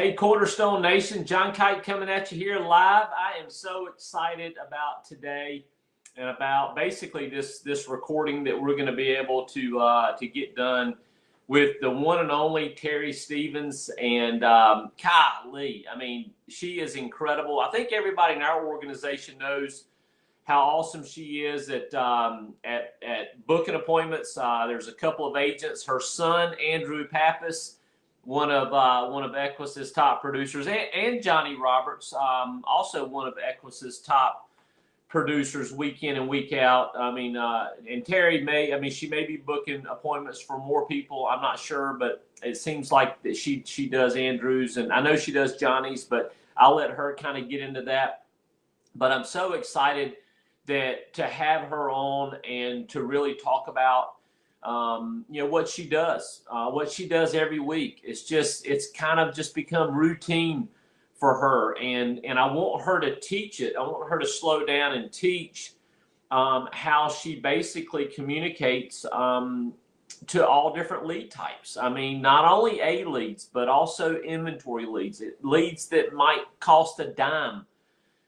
Hey, 0.00 0.14
Cornerstone 0.14 0.80
Nation, 0.80 1.26
John 1.26 1.52
Kite 1.52 1.82
coming 1.82 2.08
at 2.08 2.32
you 2.32 2.38
here 2.38 2.58
live. 2.58 3.08
I 3.14 3.38
am 3.38 3.50
so 3.50 3.86
excited 3.86 4.54
about 4.66 5.04
today 5.04 5.66
and 6.16 6.30
about 6.30 6.74
basically 6.74 7.28
this 7.28 7.58
this 7.58 7.86
recording 7.86 8.42
that 8.44 8.58
we're 8.58 8.76
going 8.76 8.86
to 8.86 8.96
be 8.96 9.08
able 9.08 9.44
to 9.48 9.78
uh, 9.78 10.16
to 10.16 10.26
get 10.26 10.56
done 10.56 10.94
with 11.48 11.76
the 11.82 11.90
one 11.90 12.20
and 12.20 12.30
only 12.30 12.70
Teri 12.70 13.14
Stevens 13.14 13.90
and 14.00 14.42
um, 14.42 14.90
Lee. 15.52 15.84
I 15.94 15.98
mean, 15.98 16.30
she 16.48 16.80
is 16.80 16.96
incredible. 16.96 17.60
I 17.60 17.70
think 17.70 17.92
everybody 17.92 18.36
in 18.36 18.40
our 18.40 18.66
organization 18.66 19.36
knows 19.36 19.84
how 20.44 20.60
awesome 20.60 21.04
she 21.04 21.44
is 21.44 21.68
at 21.68 21.92
um, 21.92 22.54
at 22.64 22.94
at 23.06 23.46
booking 23.46 23.74
appointments. 23.74 24.34
Uh, 24.38 24.66
there's 24.66 24.88
a 24.88 24.94
couple 24.94 25.26
of 25.26 25.36
agents. 25.36 25.84
Her 25.84 26.00
son 26.00 26.54
Andrew 26.58 27.06
Pappas 27.06 27.79
one 28.24 28.50
of 28.50 28.72
uh, 28.72 29.10
one 29.10 29.24
of 29.24 29.34
Equus's 29.34 29.92
top 29.92 30.20
producers, 30.20 30.66
and, 30.66 30.78
and 30.94 31.22
Johnny 31.22 31.56
Roberts, 31.56 32.12
um, 32.12 32.62
also 32.66 33.06
one 33.06 33.26
of 33.26 33.34
Equus's 33.38 33.98
top 33.98 34.48
producers, 35.08 35.72
week 35.72 36.04
in 36.04 36.16
and 36.16 36.28
week 36.28 36.52
out. 36.52 36.96
I 36.96 37.10
mean, 37.10 37.36
uh, 37.36 37.70
and 37.88 38.04
Teri 38.04 38.44
may, 38.44 38.72
I 38.72 38.78
mean, 38.78 38.90
she 38.90 39.08
may 39.08 39.26
be 39.26 39.36
booking 39.36 39.84
appointments 39.90 40.40
for 40.40 40.58
more 40.58 40.86
people. 40.86 41.26
I'm 41.26 41.42
not 41.42 41.58
sure, 41.58 41.96
but 41.98 42.26
it 42.42 42.56
seems 42.56 42.92
like 42.92 43.22
that 43.22 43.36
she 43.36 43.62
she 43.66 43.88
does 43.88 44.16
Andrews, 44.16 44.76
and 44.76 44.92
I 44.92 45.00
know 45.00 45.16
she 45.16 45.32
does 45.32 45.56
Johnny's, 45.56 46.04
but 46.04 46.34
I'll 46.56 46.76
let 46.76 46.90
her 46.90 47.16
kind 47.18 47.42
of 47.42 47.50
get 47.50 47.60
into 47.60 47.82
that. 47.82 48.24
But 48.94 49.12
I'm 49.12 49.24
so 49.24 49.54
excited 49.54 50.16
that 50.66 51.12
to 51.14 51.26
have 51.26 51.68
her 51.68 51.90
on 51.90 52.36
and 52.48 52.88
to 52.90 53.02
really 53.02 53.34
talk 53.34 53.66
about 53.68 54.16
um, 54.62 55.24
you 55.30 55.42
know 55.42 55.48
what 55.48 55.68
she 55.68 55.88
does, 55.88 56.42
uh, 56.50 56.70
what 56.70 56.90
she 56.90 57.08
does 57.08 57.34
every 57.34 57.60
week. 57.60 58.00
It's 58.04 58.22
just 58.22 58.66
it's 58.66 58.90
kind 58.90 59.18
of 59.18 59.34
just 59.34 59.54
become 59.54 59.94
routine 59.94 60.68
for 61.14 61.34
her, 61.38 61.78
and 61.78 62.20
and 62.24 62.38
I 62.38 62.52
want 62.52 62.82
her 62.84 63.00
to 63.00 63.18
teach 63.20 63.60
it. 63.60 63.74
I 63.76 63.82
want 63.82 64.10
her 64.10 64.18
to 64.18 64.26
slow 64.26 64.64
down 64.64 64.92
and 64.92 65.10
teach 65.10 65.74
um, 66.30 66.68
how 66.72 67.08
she 67.08 67.36
basically 67.36 68.06
communicates 68.06 69.06
um, 69.12 69.72
to 70.26 70.46
all 70.46 70.74
different 70.74 71.06
lead 71.06 71.30
types. 71.30 71.76
I 71.76 71.88
mean, 71.88 72.20
not 72.20 72.50
only 72.50 72.80
A 72.80 73.04
leads, 73.04 73.46
but 73.46 73.68
also 73.68 74.16
inventory 74.20 74.86
leads, 74.86 75.20
It, 75.22 75.38
leads 75.42 75.86
that 75.88 76.12
might 76.12 76.44
cost 76.60 77.00
a 77.00 77.06
dime. 77.06 77.66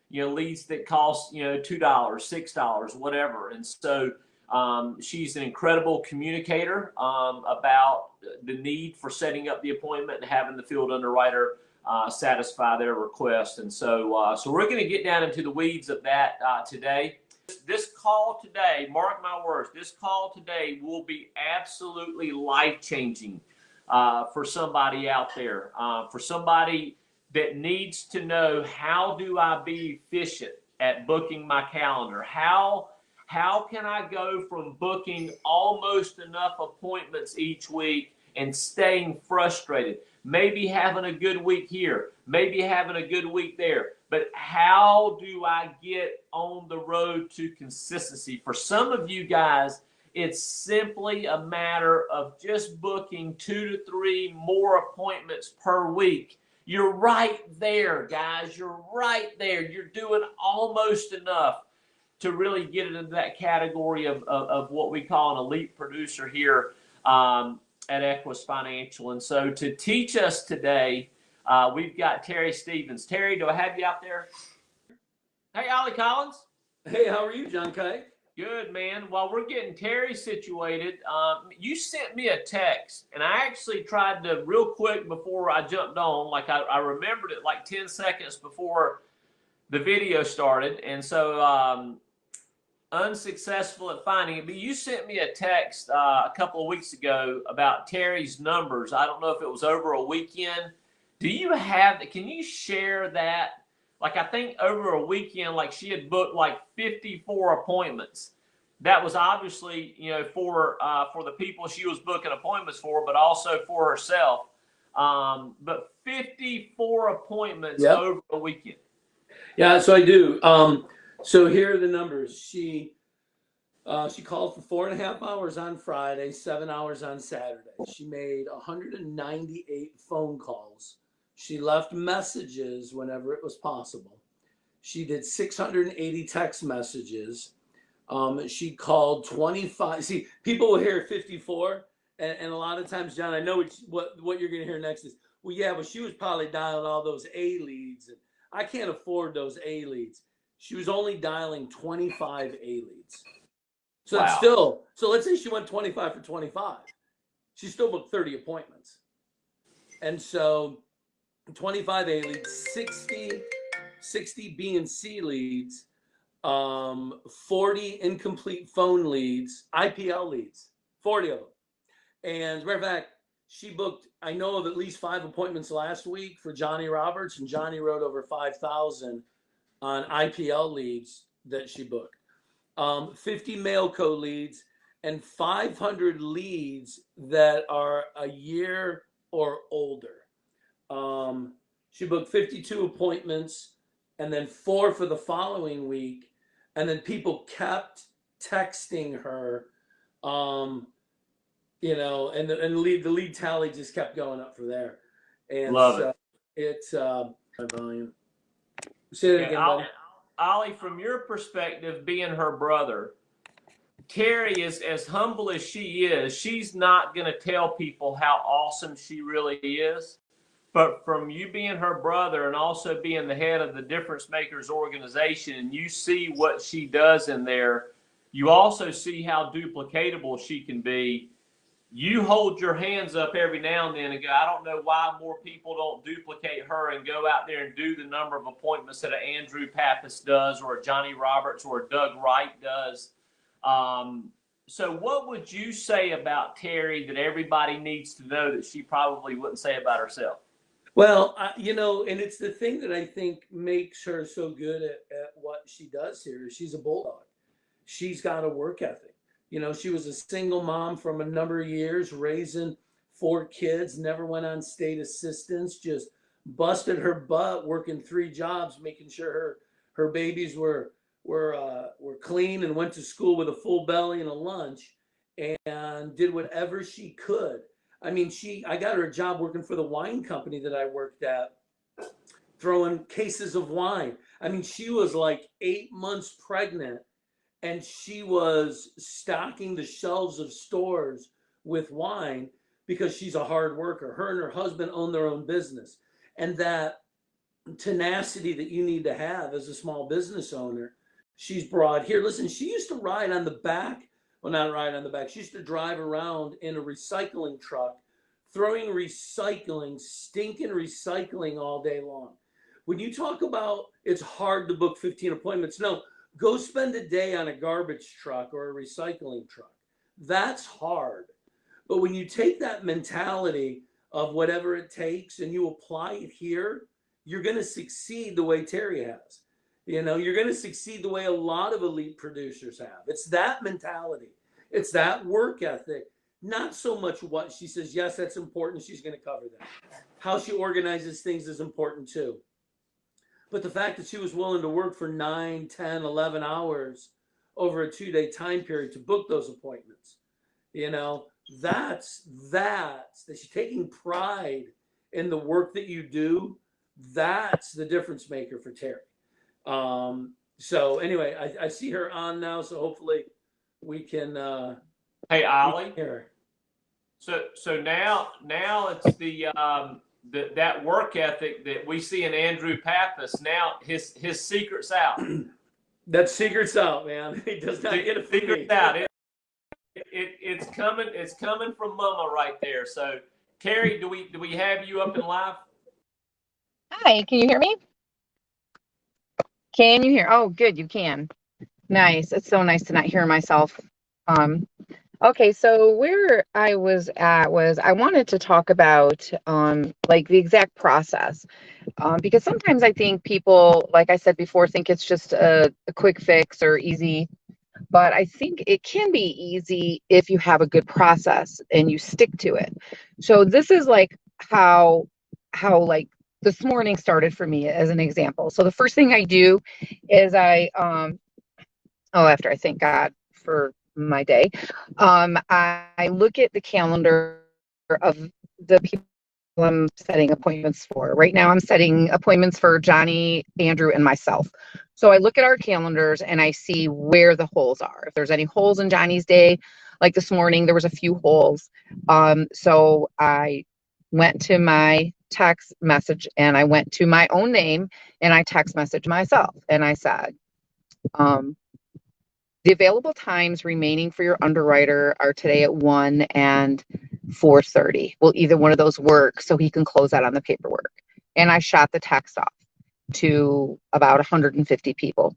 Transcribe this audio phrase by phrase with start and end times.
[0.08, 4.12] You know, leads that cost you know two dollars, six dollars, whatever, and so
[4.52, 8.10] um, she's an incredible communicator um, about
[8.44, 12.94] the need for setting up the appointment and having the field underwriter uh, satisfy their
[12.94, 13.58] request.
[13.58, 16.62] And so, uh, so we're going to get down into the weeds of that uh,
[16.64, 17.18] today.
[17.66, 23.40] This call today, mark my words, this call today will be absolutely life changing
[23.88, 26.96] uh, for somebody out there, uh, for somebody
[27.34, 32.22] that needs to know how do I be efficient at booking my calendar?
[32.22, 32.88] How
[33.32, 40.00] how can I go from booking almost enough appointments each week and staying frustrated?
[40.22, 45.46] Maybe having a good week here, maybe having a good week there, but how do
[45.46, 48.42] I get on the road to consistency?
[48.44, 49.80] For some of you guys,
[50.12, 56.38] it's simply a matter of just booking two to three more appointments per week.
[56.66, 58.58] You're right there, guys.
[58.58, 59.62] You're right there.
[59.62, 61.61] You're doing almost enough
[62.22, 65.76] to really get it into that category of, of, of what we call an elite
[65.76, 66.72] producer here
[67.04, 69.10] um, at Equus Financial.
[69.10, 71.10] And so to teach us today,
[71.46, 73.08] uh, we've got Teri Stevens.
[73.08, 74.28] Teri, do I have you out there?
[75.52, 76.36] Hey, Ollie Collins.
[76.84, 78.04] Hey, how are you, John Kay?
[78.36, 79.06] Good, man.
[79.08, 84.22] While we're getting Teri situated, um, you sent me a text, and I actually tried
[84.24, 86.30] to real quick before I jumped on.
[86.30, 89.02] Like I, I remembered it like 10 seconds before
[89.70, 90.80] the video started.
[90.80, 91.98] And so um,
[92.92, 94.46] unsuccessful at finding it.
[94.46, 98.92] But you sent me a text uh, a couple of weeks ago about Teri's numbers.
[98.92, 100.72] I don't know if it was over a weekend.
[101.18, 101.98] Do you have?
[101.98, 102.10] that?
[102.10, 103.50] Can you share that?
[104.00, 108.32] Like I think over a weekend, like she had booked like 54 appointments.
[108.80, 113.06] That was obviously you know for uh, for the people she was booking appointments for,
[113.06, 114.48] but also for herself.
[114.96, 117.96] Um, but 54 appointments yep.
[117.96, 118.76] over a weekend.
[119.56, 120.42] Yeah, so I do.
[120.42, 120.86] Um,
[121.24, 122.38] so here are the numbers.
[122.38, 122.94] She
[123.84, 127.70] uh, she called for four and a half hours on Friday, seven hours on Saturday.
[127.92, 130.98] She made 198 phone calls.
[131.34, 134.18] She left messages whenever it was possible.
[134.82, 137.54] She did 680 text messages.
[138.08, 140.04] Um, she called 25.
[140.04, 141.86] See, people will hear 54,
[142.20, 144.66] and, and a lot of times, John, I know what what, what you're going to
[144.66, 148.18] hear next is, well, yeah, but she was probably dialing all those A leads, and
[148.52, 150.22] I can't afford those A leads
[150.62, 153.24] she was only dialing 25 A leads.
[154.06, 154.36] So wow.
[154.36, 156.76] still, so let's say she went 25 for 25.
[157.56, 158.98] She still booked 30 appointments.
[160.02, 160.84] And so
[161.52, 163.42] 25 A leads, 60,
[164.02, 165.86] 60 B and C leads,
[166.44, 167.14] um,
[167.48, 170.68] 40 incomplete phone leads, IPL leads,
[171.02, 171.48] 40 of them.
[172.22, 173.06] And as a matter of fact,
[173.48, 177.48] she booked, I know of at least five appointments last week for Johnny Roberts, and
[177.48, 179.24] Johnny wrote over 5,000
[179.82, 182.16] on IPL leads that she booked,
[182.78, 184.62] um, 50 Mailco leads,
[185.04, 189.02] and 500 leads that are a year
[189.32, 190.22] or older.
[190.88, 191.54] Um,
[191.90, 193.72] she booked 52 appointments
[194.18, 196.30] and then four for the following week.
[196.76, 198.04] And then people kept
[198.42, 199.66] texting her,
[200.22, 200.86] um,
[201.80, 204.62] you know, and the, and the lead, the lead tally just kept going up for
[204.62, 204.98] there.
[205.50, 206.16] And Love so it.
[206.56, 207.30] It's uh,
[207.74, 208.12] volume.
[209.12, 209.84] Say that again, Ollie,
[210.38, 213.12] Ollie, from your perspective, being her brother,
[214.08, 216.36] Teri is as humble as she is.
[216.36, 220.18] She's not going to tell people how awesome she really is.
[220.72, 224.70] but from you being her brother and also being the head of the Difference Makers
[224.70, 227.88] organization, and you see what she does in there,
[228.32, 231.30] you also see how duplicatable she can be.
[231.94, 235.12] You hold your hands up every now and then and go, I don't know why
[235.20, 239.02] more people don't duplicate her and go out there and do the number of appointments
[239.02, 243.10] that an Andrew Pappas does or a Johnny Roberts or a Doug Wright does.
[243.62, 244.30] Um,
[244.68, 249.34] so, what would you say about Teri that everybody needs to know that she probably
[249.34, 250.38] wouldn't say about herself?
[250.94, 255.00] Well, you know, and it's the thing that I think makes her so good at,
[255.10, 256.48] at what she does here.
[256.50, 257.22] She's a bulldog.
[257.84, 259.11] She's got a work ethic.
[259.52, 262.76] You know, she was a single mom from a number of years, raising
[263.12, 266.08] four kids, never went on state assistance, just
[266.44, 269.58] busted her butt working three jobs, making sure her
[269.92, 274.20] her babies were were uh, were clean and went to school with a full belly
[274.20, 274.96] and a lunch,
[275.38, 277.60] and did whatever she could
[278.04, 280.86] I mean, she, I got her a job working for the wine company that I
[280.86, 281.52] worked at,
[282.58, 284.16] throwing cases of wine.
[284.40, 287.00] I mean, she was like eight months pregnant
[287.62, 291.30] and she was stocking the shelves of stores
[291.64, 292.50] with wine
[292.86, 294.12] because she's a hard worker.
[294.14, 295.98] Her and her husband own their own business.
[296.38, 297.02] And that
[297.78, 300.94] tenacity that you need to have as a small business owner,
[301.36, 302.22] she's brought here.
[302.22, 304.08] Listen, she used to ride on the back
[304.42, 305.28] well, not ride on the back.
[305.28, 307.96] She used to drive around in a recycling truck,
[308.52, 312.34] throwing recycling, stinking recycling all day long.
[312.84, 316.02] When you talk about it's hard to book 15 appointments, no,
[316.36, 319.72] go spend a day on a garbage truck or a recycling truck.
[320.18, 321.26] That's hard.
[321.88, 323.82] But when you take that mentality
[324.12, 326.86] of whatever it takes and you apply it here,
[327.24, 329.40] you're going to succeed the way Teri has.
[329.86, 333.02] You know, you're going to succeed the way a lot of elite producers have.
[333.06, 334.30] It's that mentality,
[334.70, 336.04] it's that work ethic.
[336.44, 338.82] Not so much what she says, yes, that's important.
[338.82, 339.68] She's going to cover that.
[340.18, 342.38] How she organizes things is important too.
[343.52, 347.10] But the fact that she was willing to work for 9, 10, 11 hours
[347.54, 350.16] over a two day time period to book those appointments,
[350.72, 351.26] you know,
[351.60, 354.64] that's that's that she's taking pride
[355.12, 356.58] in the work that you do.
[357.14, 359.70] That's the difference maker for Teri.
[359.70, 363.24] Um, so anyway, I, I see her on now, so hopefully
[363.82, 364.76] we can uh,
[365.28, 365.92] Hey, Ollie.
[365.94, 366.26] hear her.
[367.18, 372.32] So so now now it's the um the, that work ethic that we see in
[372.34, 373.40] Andrew Pappas.
[373.42, 375.20] Now his his secret's out.
[376.08, 377.40] That secret's out, man.
[377.44, 378.40] He does not get a from me.
[378.40, 378.96] secret's out.
[378.96, 379.06] It,
[379.94, 382.84] it it's coming it's coming from Mama right there.
[382.84, 383.20] So
[383.62, 385.54] Teri, do we do we have you up and live?
[386.90, 387.76] Hi, can you hear me?
[389.76, 390.26] Can you hear?
[390.28, 391.28] Oh, good, you can.
[391.88, 392.32] Nice.
[392.32, 393.78] It's so nice to not hear myself.
[394.26, 394.66] Um,
[395.24, 400.38] okay, so where I was at was I wanted to talk about um, like the
[400.38, 401.46] exact process
[402.02, 405.94] um, because sometimes I think people, like I said before, think it's just a, a
[405.94, 407.28] quick fix or easy.
[407.90, 411.98] But I think it can be easy if you have a good process and you
[411.98, 412.76] stick to it.
[413.20, 415.08] So this is like how
[415.52, 416.08] how like
[416.42, 418.50] this morning started for me as an example.
[418.50, 419.60] So the first thing I do
[420.08, 421.18] is I um
[422.14, 424.50] oh after I thank God for my day,
[424.98, 427.40] um I, look at the calendar
[428.00, 428.16] of
[428.66, 429.04] the people
[429.58, 431.14] I'm setting appointments for.
[431.14, 434.48] Right now I'm setting appointments for Johnny, Andrew, and myself.
[434.94, 438.04] So I look at our calendars and I see where the holes are.
[438.06, 439.58] If there's any holes in Johnny's day,
[440.00, 441.70] like this morning there was a few holes.
[442.08, 443.64] Um so I
[444.10, 447.88] went to my text message and I went to my own name
[448.20, 450.34] and I text messaged myself and I said,
[451.14, 451.56] um,
[452.64, 456.84] the available times remaining for your underwriter are today at 1 and
[457.30, 458.14] 4.30.
[458.20, 460.92] Will either one of those work so he can close out on the paperwork?
[461.36, 462.52] And I shot the text off
[463.14, 465.36] to about 150 people.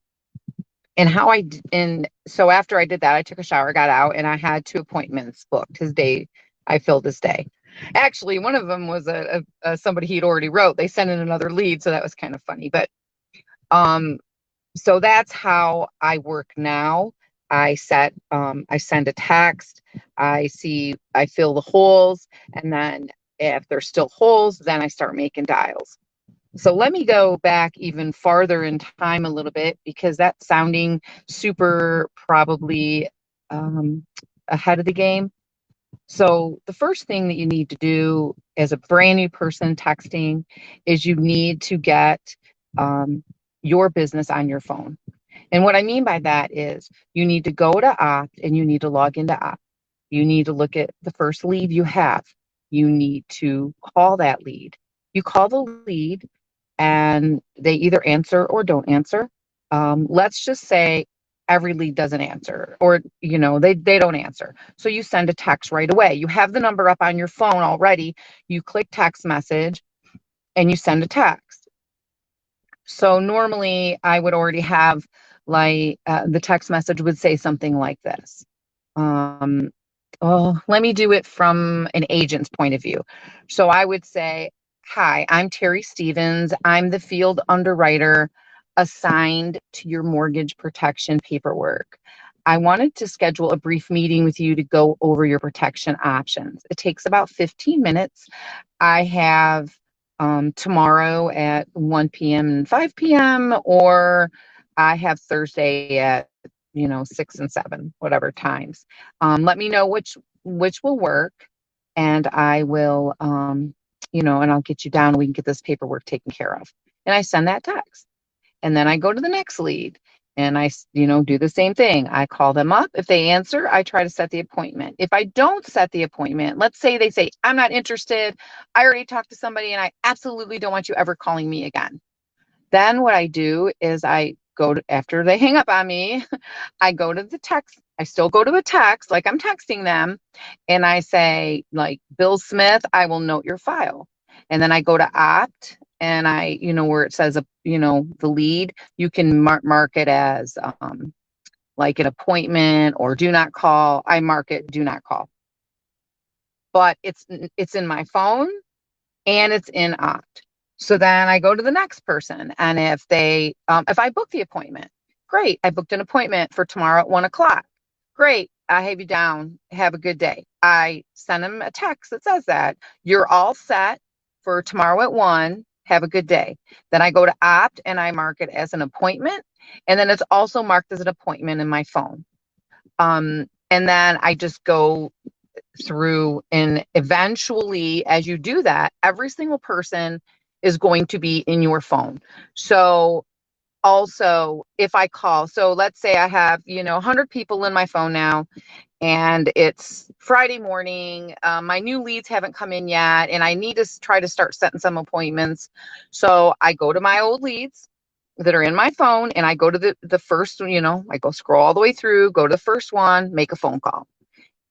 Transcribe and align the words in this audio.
And 0.98 1.10
how 1.10 1.32
I, 1.32 1.46
and 1.74 2.10
so 2.28 2.50
after 2.52 2.80
I 2.80 2.86
did 2.86 3.02
that, 3.02 3.16
I 3.16 3.24
took 3.24 3.40
a 3.40 3.44
shower, 3.44 3.74
got 3.74 3.90
out, 3.90 4.16
and 4.16 4.28
I 4.28 4.38
had 4.38 4.66
two 4.66 4.80
appointments 4.80 5.46
booked. 5.52 5.78
His 5.80 5.94
day, 5.94 6.28
I 6.68 6.80
filled 6.80 7.06
his 7.06 7.20
day. 7.20 7.48
Actually, 7.96 8.40
one 8.40 8.56
of 8.56 8.68
them 8.68 8.88
was 8.88 9.08
a, 9.08 9.44
a, 9.64 9.72
a 9.74 9.78
somebody 9.78 10.08
he'd 10.08 10.24
already 10.24 10.50
wrote. 10.50 10.78
They 10.78 10.88
sent 10.88 11.10
in 11.10 11.20
another 11.20 11.52
lead, 11.52 11.84
so 11.84 11.92
that 11.92 12.04
was 12.04 12.16
kind 12.16 12.36
of 12.36 12.44
funny. 12.44 12.70
But 12.70 12.90
um, 13.72 14.20
so 14.78 15.00
that's 15.02 15.34
how 15.34 15.90
I 16.02 16.20
work 16.20 16.52
now. 16.58 17.14
I 17.52 17.76
set, 17.76 18.14
um, 18.32 18.66
I 18.70 18.78
send 18.78 19.08
a 19.08 19.14
text. 19.14 19.82
I 20.18 20.48
see, 20.48 20.96
I 21.16 21.28
fill 21.28 21.54
the 21.56 21.62
holes, 21.62 22.28
and 22.54 22.72
then 22.74 23.10
if 23.40 23.68
there's 23.70 23.88
still 23.88 24.10
holes, 24.10 24.60
then 24.60 24.82
I 24.82 24.88
start 24.90 25.16
making 25.16 25.46
dials. 25.46 25.98
So 26.58 26.76
let 26.76 26.94
me 26.94 27.06
go 27.06 27.38
back 27.38 27.78
even 27.78 28.14
farther 28.14 28.64
in 28.64 28.80
time 28.80 29.26
a 29.26 29.30
little 29.30 29.52
bit 29.52 29.80
because 29.86 30.18
that's 30.18 30.48
sounding 30.48 31.02
super 31.30 32.10
probably 32.16 33.10
um, 33.50 34.06
ahead 34.50 34.80
of 34.80 34.86
the 34.86 34.94
game. 34.94 35.32
So 36.08 36.60
the 36.68 36.74
first 36.74 37.06
thing 37.06 37.28
that 37.30 37.36
you 37.36 37.46
need 37.48 37.70
to 37.70 37.76
do 37.78 38.36
as 38.58 38.72
a 38.74 38.78
brand 38.78 39.18
new 39.18 39.30
person 39.30 39.76
texting 39.76 40.46
is 40.86 41.06
you 41.06 41.16
need 41.16 41.62
to 41.64 41.78
get 41.78 42.22
um, 42.78 43.24
your 43.64 43.90
business 43.90 44.30
on 44.30 44.50
your 44.50 44.62
phone. 44.62 44.98
And 45.52 45.64
what 45.64 45.76
I 45.76 45.84
mean 45.84 46.04
by 46.04 46.20
that 46.20 46.52
is 46.54 46.90
you 47.14 47.26
need 47.26 47.46
to 47.46 47.54
go 47.54 47.74
to 47.74 48.04
Opt 48.04 48.40
and 48.44 48.58
you 48.58 48.66
need 48.66 48.82
to 48.82 48.90
log 48.90 49.18
into 49.18 49.40
Opt. 49.40 49.62
You 50.12 50.26
need 50.26 50.48
to 50.48 50.54
look 50.54 50.78
at 50.78 50.92
the 51.04 51.12
first 51.12 51.46
lead 51.46 51.72
you 51.72 51.84
have. 51.86 52.26
You 52.72 52.90
need 52.90 53.26
to 53.30 53.74
call 53.96 54.18
that 54.18 54.44
lead. 54.44 54.76
you 55.14 55.24
call 55.24 55.50
the 55.50 55.62
lead 55.88 56.28
and 56.80 57.42
they 57.60 57.74
either 57.76 58.06
answer 58.06 58.46
or 58.46 58.64
don't 58.64 58.90
answer. 58.90 59.30
Um, 59.72 60.08
let's 60.10 60.44
just 60.44 60.64
say 60.64 61.06
every 61.50 61.74
lead 61.74 61.96
doesn't 61.96 62.22
answer 62.22 62.78
or 62.82 63.02
you 63.22 63.38
know 63.38 63.60
they 63.60 63.76
they 63.76 64.00
don't 64.00 64.16
answer 64.16 64.56
so 64.78 64.90
you 64.90 65.04
send 65.04 65.30
a 65.30 65.34
text 65.34 65.72
right 65.72 65.94
away 65.94 66.14
you 66.16 66.28
have 66.28 66.54
the 66.54 66.60
number 66.60 66.90
up 66.90 66.98
on 67.02 67.18
your 67.18 67.28
phone 67.28 67.62
already 67.64 68.16
you 68.48 68.62
click 68.64 68.88
text 68.92 69.26
message 69.26 69.84
and 70.56 70.72
you 70.72 70.76
send 70.78 71.04
a 71.04 71.08
text 71.08 71.70
so 72.86 73.20
normally 73.20 73.98
i 74.04 74.20
would 74.20 74.34
already 74.34 74.62
have 74.62 75.06
like 75.48 76.00
uh, 76.08 76.24
the 76.28 76.40
text 76.40 76.70
message 76.70 77.02
would 77.02 77.18
say 77.18 77.36
something 77.36 77.78
like 77.78 78.00
this 78.04 78.46
um 78.96 79.70
oh 80.22 80.60
let 80.68 80.82
me 80.82 80.94
do 80.94 81.12
it 81.12 81.26
from 81.26 81.88
an 81.94 82.06
agent's 82.10 82.50
point 82.50 82.74
of 82.74 82.82
view 82.82 83.02
so 83.50 83.70
i 83.70 83.86
would 83.86 84.06
say 84.06 84.50
hi 84.86 85.26
i'm 85.30 85.50
teri 85.50 85.84
stevens 85.84 86.54
i'm 86.66 86.90
the 86.90 87.00
field 87.00 87.42
underwriter 87.50 88.30
assigned 88.78 89.60
to 89.74 89.90
your 89.90 90.04
mortgage 90.04 90.58
protection 90.58 91.20
paperwork. 91.20 91.98
I 92.46 92.58
wanted 92.58 92.96
to 92.96 93.08
schedule 93.08 93.52
a 93.52 93.58
brief 93.58 93.90
meeting 93.90 94.24
with 94.24 94.40
you 94.40 94.56
to 94.56 94.64
go 94.64 94.98
over 95.02 95.26
your 95.26 95.40
protection 95.40 95.96
options. 96.04 96.64
It 96.70 96.78
takes 96.78 97.06
about 97.06 97.30
15 97.30 97.82
minutes. 97.82 98.28
I 98.80 99.04
have 99.06 99.74
um, 100.20 100.54
tomorrow 100.54 101.30
at 101.30 101.68
1 101.74 102.10
p.m. 102.10 102.50
and 102.50 102.70
5 102.70 102.96
p.m., 102.96 103.56
or 103.66 104.30
I 104.78 104.96
have 104.98 105.20
Thursday 105.22 106.00
at 106.00 106.30
you 106.74 106.88
know 106.88 107.04
six 107.06 107.36
and 107.40 107.52
seven, 107.52 107.94
whatever 108.00 108.32
times. 108.32 108.86
Um, 109.22 109.44
let 109.44 109.58
me 109.58 109.70
know 109.70 109.88
which 109.88 110.18
which 110.46 110.84
will 110.84 111.00
work, 111.00 111.34
and 111.98 112.28
I 112.28 112.64
will 112.64 113.16
um, 113.20 113.76
you 114.14 114.24
know, 114.24 114.42
and 114.42 114.52
I'll 114.52 114.62
get 114.62 114.86
you 114.86 114.92
down. 114.92 115.14
We 115.16 115.26
can 115.28 115.34
get 115.34 115.46
this 115.46 115.62
paperwork 115.62 116.06
taken 116.06 116.32
care 116.32 116.56
of. 116.56 116.72
And 117.06 117.16
I 117.16 117.22
send 117.22 117.48
that 117.50 117.64
text 117.64 118.04
and 118.64 118.76
then 118.76 118.88
I 118.88 118.98
go 118.98 119.14
to 119.14 119.22
the 119.22 119.30
next 119.30 119.60
lead 119.60 119.98
and 120.38 120.58
I, 120.58 120.70
you 120.94 121.08
know, 121.08 121.24
do 121.24 121.38
the 121.38 121.50
same 121.50 121.74
thing. 121.74 122.08
I 122.08 122.26
call 122.26 122.54
them 122.54 122.72
up. 122.72 122.90
If 122.94 123.08
they 123.08 123.30
answer, 123.30 123.68
I 123.68 123.84
try 123.84 124.04
to 124.04 124.10
set 124.10 124.30
the 124.32 124.40
appointment. 124.40 124.96
If 125.00 125.12
I 125.12 125.26
don't 125.26 125.66
set 125.66 125.92
the 125.92 126.04
appointment, 126.04 126.58
let's 126.58 126.80
say 126.80 126.98
they 126.98 127.10
say, 127.10 127.30
I'm 127.44 127.56
not 127.56 127.72
interested. 127.72 128.36
I 128.74 128.84
already 128.84 129.06
talked 129.06 129.30
to 129.32 129.36
somebody 129.36 129.74
and 129.74 129.82
I 129.82 129.92
absolutely 130.04 130.60
don't 130.60 130.72
want 130.72 130.90
you 130.90 130.96
ever 130.96 131.16
calling 131.16 131.50
me 131.50 131.66
again. 131.66 132.00
Then 132.72 133.02
what 133.02 133.16
I 133.16 133.28
do 133.28 133.72
is 133.82 134.04
I 134.04 134.36
go 134.56 134.76
to, 134.76 134.84
after 134.90 135.24
they 135.24 135.38
hang 135.38 135.58
up 135.58 135.70
on 135.70 135.88
me, 135.88 136.26
I 136.82 136.94
go 136.94 137.14
to 137.14 137.24
the 137.24 137.40
text. 137.40 137.80
I 138.00 138.06
still 138.06 138.30
go 138.30 138.44
to 138.44 138.52
the 138.52 138.64
text 138.64 139.12
like 139.12 139.28
I'm 139.28 139.40
texting 139.40 139.84
them 139.86 140.20
and 140.68 140.86
I 140.86 141.02
say, 141.02 141.64
like, 141.74 142.02
Bill 142.18 142.38
Smith, 142.40 142.86
I 142.94 143.08
will 143.08 143.22
note 143.22 143.46
your 143.46 143.60
file. 143.60 144.08
And 144.50 144.62
then 144.62 144.72
I 144.72 144.82
go 144.82 144.98
to 144.98 145.10
opt 145.14 145.78
and 146.02 146.28
I, 146.28 146.60
you 146.62 146.74
know, 146.74 146.86
where 146.86 147.04
it 147.06 147.14
says, 147.14 147.38
a, 147.38 147.46
you 147.64 147.80
know, 147.80 148.08
the 148.20 148.28
lead, 148.30 148.74
you 148.98 149.10
can 149.12 149.42
mark, 149.42 149.64
mark 149.66 149.98
it 149.98 150.10
as 150.10 150.58
um, 150.82 151.14
like 151.78 152.00
an 152.00 152.08
appointment 152.08 152.96
or 153.00 153.16
do 153.16 153.32
not 153.32 153.52
call. 153.54 154.04
I 154.06 154.20
mark 154.20 154.52
it 154.52 154.68
do 154.72 154.84
not 154.84 155.04
call. 155.04 155.30
But 156.74 156.98
it's 157.04 157.26
it's 157.58 157.76
in 157.76 157.88
my 157.88 158.06
phone 158.06 158.50
and 159.28 159.54
it's 159.54 159.70
in 159.70 159.96
Opt. 160.00 160.44
So 160.78 160.98
then 160.98 161.30
I 161.30 161.40
go 161.40 161.56
to 161.56 161.64
the 161.64 161.72
next 161.72 162.02
person, 162.06 162.54
and 162.60 162.80
if 162.80 163.08
they, 163.10 163.56
um, 163.68 163.86
if 163.90 164.00
I 164.00 164.12
book 164.12 164.30
the 164.32 164.42
appointment, 164.42 164.90
great. 165.30 165.60
I 165.64 165.72
booked 165.72 165.94
an 165.94 166.02
appointment 166.02 166.54
for 166.54 166.66
tomorrow 166.66 167.02
at 167.02 167.10
one 167.10 167.26
o'clock. 167.26 167.66
Great. 168.16 168.52
I 168.70 168.84
have 168.84 169.00
you 169.00 169.08
down. 169.08 169.60
Have 169.72 169.94
a 169.96 170.00
good 170.00 170.18
day. 170.20 170.46
I 170.64 171.04
send 171.16 171.44
them 171.44 171.62
a 171.62 171.72
text 171.72 172.12
that 172.12 172.24
says 172.24 172.46
that 172.46 172.78
you're 173.04 173.28
all 173.28 173.56
set 173.56 174.00
for 174.44 174.64
tomorrow 174.64 175.02
at 175.04 175.14
one 175.14 175.66
have 175.86 176.04
a 176.04 176.08
good 176.10 176.28
day. 176.28 176.58
Then 176.92 177.02
I 177.02 177.12
go 177.12 177.26
to 177.26 177.36
opt 177.42 177.82
and 177.86 178.00
I 178.00 178.12
mark 178.12 178.38
it 178.42 178.50
as 178.50 178.74
an 178.74 178.82
appointment. 178.82 179.44
And 179.88 180.00
then 180.00 180.10
it's 180.10 180.24
also 180.32 180.64
marked 180.64 180.92
as 180.94 181.02
an 181.02 181.10
appointment 181.10 181.62
in 181.62 181.70
my 181.70 181.84
phone. 181.86 182.26
Um, 183.00 183.48
and 183.72 183.90
then 183.90 184.20
I 184.22 184.36
just 184.36 184.64
go 184.64 185.12
through 185.86 186.44
and 186.52 186.86
eventually, 186.96 188.06
as 188.06 188.28
you 188.28 188.38
do 188.38 188.64
that, 188.64 188.94
every 189.04 189.30
single 189.30 189.60
person 189.60 190.22
is 190.66 190.78
going 190.80 191.08
to 191.08 191.20
be 191.20 191.40
in 191.48 191.64
your 191.64 191.82
phone. 191.82 192.22
So 192.56 193.26
also 193.84 194.66
if 194.78 194.96
I 194.96 195.08
call, 195.08 195.48
so 195.48 195.74
let's 195.74 196.02
say 196.02 196.18
I 196.18 196.28
have, 196.28 196.62
you 196.66 196.84
know, 196.84 196.96
100 196.96 197.30
people 197.30 197.66
in 197.66 197.74
my 197.74 197.88
phone 197.88 198.14
now 198.14 198.44
and 199.02 199.52
it's 199.56 200.12
Friday 200.18 200.60
morning. 200.60 201.36
Um, 201.44 201.68
my 201.68 201.80
new 201.80 202.02
leads 202.02 202.28
haven't 202.28 202.56
come 202.56 202.74
in 202.74 202.88
yet, 202.88 203.30
and 203.30 203.44
I 203.44 203.54
need 203.54 203.78
to 203.78 204.02
try 204.02 204.20
to 204.20 204.28
start 204.28 204.56
setting 204.56 204.80
some 204.80 204.98
appointments. 204.98 205.70
So 206.12 206.54
I 206.62 206.74
go 206.74 206.94
to 206.94 207.02
my 207.02 207.20
old 207.22 207.44
leads 207.44 207.90
that 208.40 208.56
are 208.56 208.64
in 208.64 208.76
my 208.76 208.92
phone, 208.92 209.32
and 209.34 209.46
I 209.46 209.56
go 209.56 209.70
to 209.72 209.78
the 209.80 209.96
the 210.02 210.20
first. 210.20 210.60
You 210.62 210.82
know, 210.82 211.04
I 211.12 211.20
go 211.20 211.32
scroll 211.32 211.64
all 211.64 211.76
the 211.76 211.80
way 211.82 211.94
through, 211.94 212.32
go 212.32 212.48
to 212.48 212.54
the 212.54 212.60
first 212.62 212.92
one, 212.94 213.34
make 213.36 213.52
a 213.52 213.56
phone 213.58 213.80
call, 213.80 214.08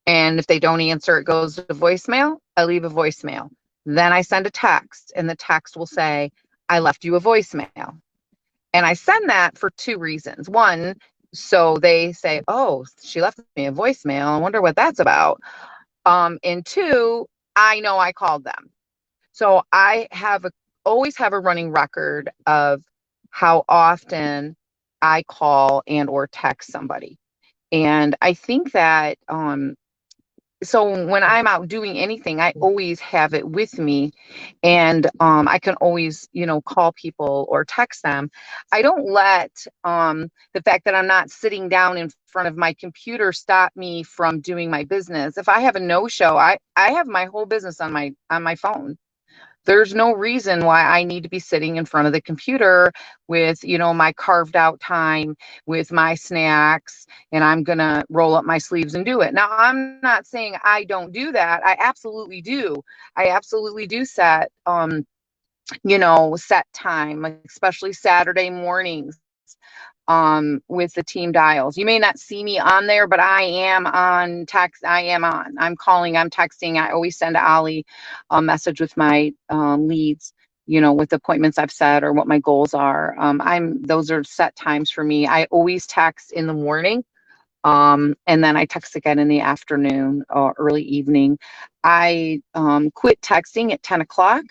and 0.07 0.39
if 0.39 0.47
they 0.49 0.61
don't 0.61 0.81
answer, 0.83 1.19
it 1.19 1.25
goes 1.25 1.57
to 1.57 1.63
voicemail. 1.65 2.39
I 2.57 2.65
leave 2.67 2.85
a 2.85 2.91
voicemail. 2.91 3.51
Then 3.87 4.13
I 4.13 4.23
send 4.23 4.47
a 4.47 4.51
text, 4.51 5.13
and 5.17 5.29
the 5.29 5.37
text 5.37 5.77
will 5.77 5.87
say, 5.87 6.33
"I 6.69 6.81
left 6.81 7.05
you 7.05 7.17
a 7.17 7.21
voicemail." 7.21 8.01
And 8.75 8.87
I 8.87 8.95
send 8.95 9.31
that 9.31 9.59
for 9.59 9.71
two 9.71 9.99
reasons. 9.99 10.49
One, 10.49 10.97
so 11.35 11.79
they 11.79 12.13
say, 12.13 12.43
"Oh, 12.49 12.87
she 13.03 13.23
left 13.23 13.41
me 13.57 13.67
a 13.67 13.73
voicemail. 13.73 14.27
I 14.29 14.39
wonder 14.39 14.63
what 14.63 14.77
that's 14.77 15.01
about." 15.01 15.41
Um, 16.07 16.39
and 16.45 16.65
two, 16.67 17.27
I 17.57 17.81
know 17.81 17.99
I 17.99 18.13
called 18.13 18.45
them, 18.45 18.71
so 19.33 19.63
I 19.73 20.09
have 20.13 20.45
a, 20.47 20.53
always 20.85 21.17
have 21.19 21.33
a 21.35 21.41
running 21.41 21.71
record 21.73 22.31
of 22.47 22.83
how 23.31 23.65
often 23.69 24.57
I 25.03 25.25
call 25.25 25.83
and 25.87 26.09
or 26.11 26.27
text 26.29 26.73
somebody, 26.73 27.19
and 27.73 28.17
I 28.23 28.35
think 28.35 28.73
that 28.73 29.19
um, 29.29 29.77
so 30.63 31.07
when 31.07 31.23
I'm 31.23 31.47
out 31.47 31.69
doing 31.69 31.99
anything, 31.99 32.41
I 32.41 32.53
always 32.61 33.01
have 33.01 33.35
it 33.35 33.49
with 33.49 33.79
me 33.79 34.13
and 34.63 35.07
um, 35.21 35.49
I 35.49 35.59
can 35.59 35.75
always, 35.77 36.29
you 36.33 36.47
know, 36.47 36.61
call 36.61 36.93
people 36.93 37.47
or 37.49 37.65
text 37.65 38.03
them. 38.03 38.31
I 38.73 38.83
don't 38.83 39.07
let 39.11 39.53
um, 39.85 40.29
the 40.55 40.63
fact 40.63 40.85
that 40.85 40.95
I'm 40.95 41.07
not 41.07 41.31
sitting 41.31 41.69
down 41.69 41.97
in 41.99 42.11
front 42.27 42.49
of 42.49 42.57
my 42.57 42.75
computer 42.75 43.33
stop 43.33 43.73
me 43.77 44.03
from 44.03 44.41
doing 44.41 44.71
my 44.71 44.85
business. 44.85 45.39
If 45.39 45.49
I 45.49 45.61
have 45.61 45.77
a 45.77 45.81
no 45.81 46.09
show, 46.09 46.37
I, 46.37 46.59
I 46.77 46.93
have 46.93 47.07
my 47.07 47.27
whole 47.27 47.47
business 47.47 47.81
on 47.81 47.93
my 47.93 48.13
on 48.31 48.43
my 48.43 48.57
phone 48.57 48.97
there's 49.65 49.95
no 49.95 50.13
reason 50.13 50.65
why 50.65 50.83
I 50.83 51.05
need 51.05 51.23
to 51.25 51.29
be 51.29 51.39
sitting 51.39 51.77
in 51.77 51.85
front 51.87 52.07
of 52.07 52.13
the 52.13 52.21
computer 52.21 52.93
with, 53.29 53.65
you 53.65 53.79
know, 53.79 53.95
my 53.95 54.13
carved 54.13 54.57
out 54.57 54.81
time 54.81 55.37
with 55.67 55.93
my 55.93 56.15
snacks 56.15 57.07
and 57.33 57.45
I'm 57.45 57.65
going 57.65 57.79
to 57.79 58.05
roll 58.11 58.35
up 58.35 58.45
my 58.45 58.59
sleeves 58.59 58.95
and 58.95 59.05
do 59.05 59.21
it. 59.23 59.35
Now, 59.35 59.49
I'm 59.51 60.01
not 60.03 60.27
saying 60.27 60.57
I 60.65 60.85
don't 60.85 61.13
do 61.13 61.33
that. 61.33 61.65
I 61.65 61.77
absolutely 61.81 62.43
do. 62.43 62.83
I 63.17 63.29
absolutely 63.29 63.87
do 63.87 64.05
set 64.05 64.51
um 64.67 65.07
you 65.85 65.99
know, 65.99 66.37
set 66.37 66.67
time, 66.75 67.25
especially 67.47 67.93
Saturday 67.95 68.51
mornings 68.51 69.19
um 70.09 70.61
with 70.69 70.93
the 70.95 71.03
team 71.05 71.33
dials. 71.33 71.77
You 71.79 71.87
may 71.87 71.99
not 71.99 72.19
see 72.19 72.45
me 72.45 72.59
on 72.59 72.87
there, 72.87 73.07
but 73.09 73.21
I 73.21 73.43
am 73.43 73.87
on 73.87 74.47
text. 74.47 74.85
I 74.85 75.03
am 75.03 75.25
on. 75.25 75.55
I'm 75.59 75.77
calling, 75.77 76.17
I'm 76.17 76.31
texting. 76.31 76.77
I 76.79 76.91
always 76.93 77.19
send 77.19 77.37
Ollie 77.37 77.87
a 78.31 78.43
message 78.43 78.81
with 78.81 78.97
my 78.97 79.33
um, 79.51 79.89
leads, 79.89 80.33
you 80.67 80.81
know, 80.81 80.93
with 80.93 81.13
appointments 81.13 81.59
I've 81.59 81.73
set 81.73 82.05
or 82.05 82.13
what 82.13 82.29
my 82.29 82.39
goals 82.41 82.75
are. 82.75 83.15
Um, 83.19 83.41
I'm 83.43 83.83
those 83.83 84.11
are 84.11 84.25
set 84.25 84.57
times 84.57 84.91
for 84.91 85.05
me. 85.05 85.27
I 85.27 85.45
always 85.47 85.87
text 85.87 86.33
in 86.33 86.47
the 86.47 86.55
morning. 86.55 87.05
Um, 87.65 88.15
and 88.27 88.45
then 88.45 88.57
I 88.57 88.67
text 88.67 88.97
again 88.97 89.19
in 89.19 89.29
the 89.29 89.41
afternoon 89.41 90.25
or 90.31 90.55
early 90.59 90.83
evening. 90.83 91.39
I 91.85 92.43
um, 92.55 92.91
quit 92.93 93.21
texting 93.23 93.73
at 93.73 93.83
10 93.83 94.01
o'clock 94.03 94.45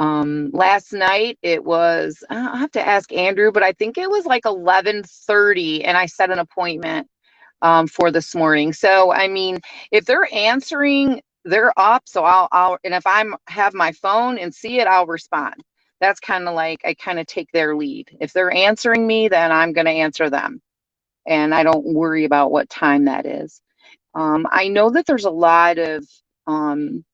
um 0.00 0.50
last 0.52 0.92
night 0.92 1.38
it 1.42 1.64
was 1.64 2.24
i 2.30 2.58
have 2.58 2.72
to 2.72 2.86
ask 2.86 3.12
andrew 3.12 3.52
but 3.52 3.62
i 3.64 3.72
think 3.72 3.98
it 3.98 4.10
was 4.10 4.26
like 4.26 4.44
11:30 4.44 5.84
and 5.84 5.96
i 5.98 6.06
set 6.06 6.30
an 6.30 6.40
appointment 6.40 7.06
um 7.62 7.86
for 7.86 8.10
this 8.10 8.34
morning. 8.34 8.72
So 8.72 9.12
i 9.12 9.28
mean 9.28 9.58
if 9.90 10.04
they're 10.04 10.28
answering 10.32 11.22
they're 11.44 11.72
up 11.78 12.02
so 12.06 12.24
i'll 12.24 12.48
i'll 12.52 12.78
and 12.84 12.94
if 12.94 13.06
i'm 13.06 13.34
have 13.48 13.74
my 13.74 13.92
phone 13.92 14.38
and 14.38 14.54
see 14.54 14.80
it 14.80 14.86
i'll 14.86 15.06
respond. 15.06 15.54
That's 16.00 16.20
kind 16.20 16.48
of 16.48 16.54
like 16.54 16.80
i 16.84 16.94
kind 16.94 17.18
of 17.18 17.26
take 17.26 17.50
their 17.52 17.76
lead. 17.76 18.16
If 18.20 18.32
they're 18.32 18.52
answering 18.54 19.06
me 19.06 19.28
then 19.28 19.52
i'm 19.52 19.72
going 19.72 19.86
to 19.86 19.92
answer 19.92 20.30
them 20.30 20.60
and 21.26 21.54
i 21.54 21.62
don't 21.64 21.86
worry 21.94 22.24
about 22.24 22.52
what 22.52 22.70
time 22.70 23.06
that 23.06 23.26
is. 23.26 23.60
Um 24.14 24.46
i 24.50 24.68
know 24.68 24.90
that 24.90 25.06
there's 25.06 25.26
a 25.26 25.30
lot 25.30 25.78
of 25.78 26.06
um 26.48 27.04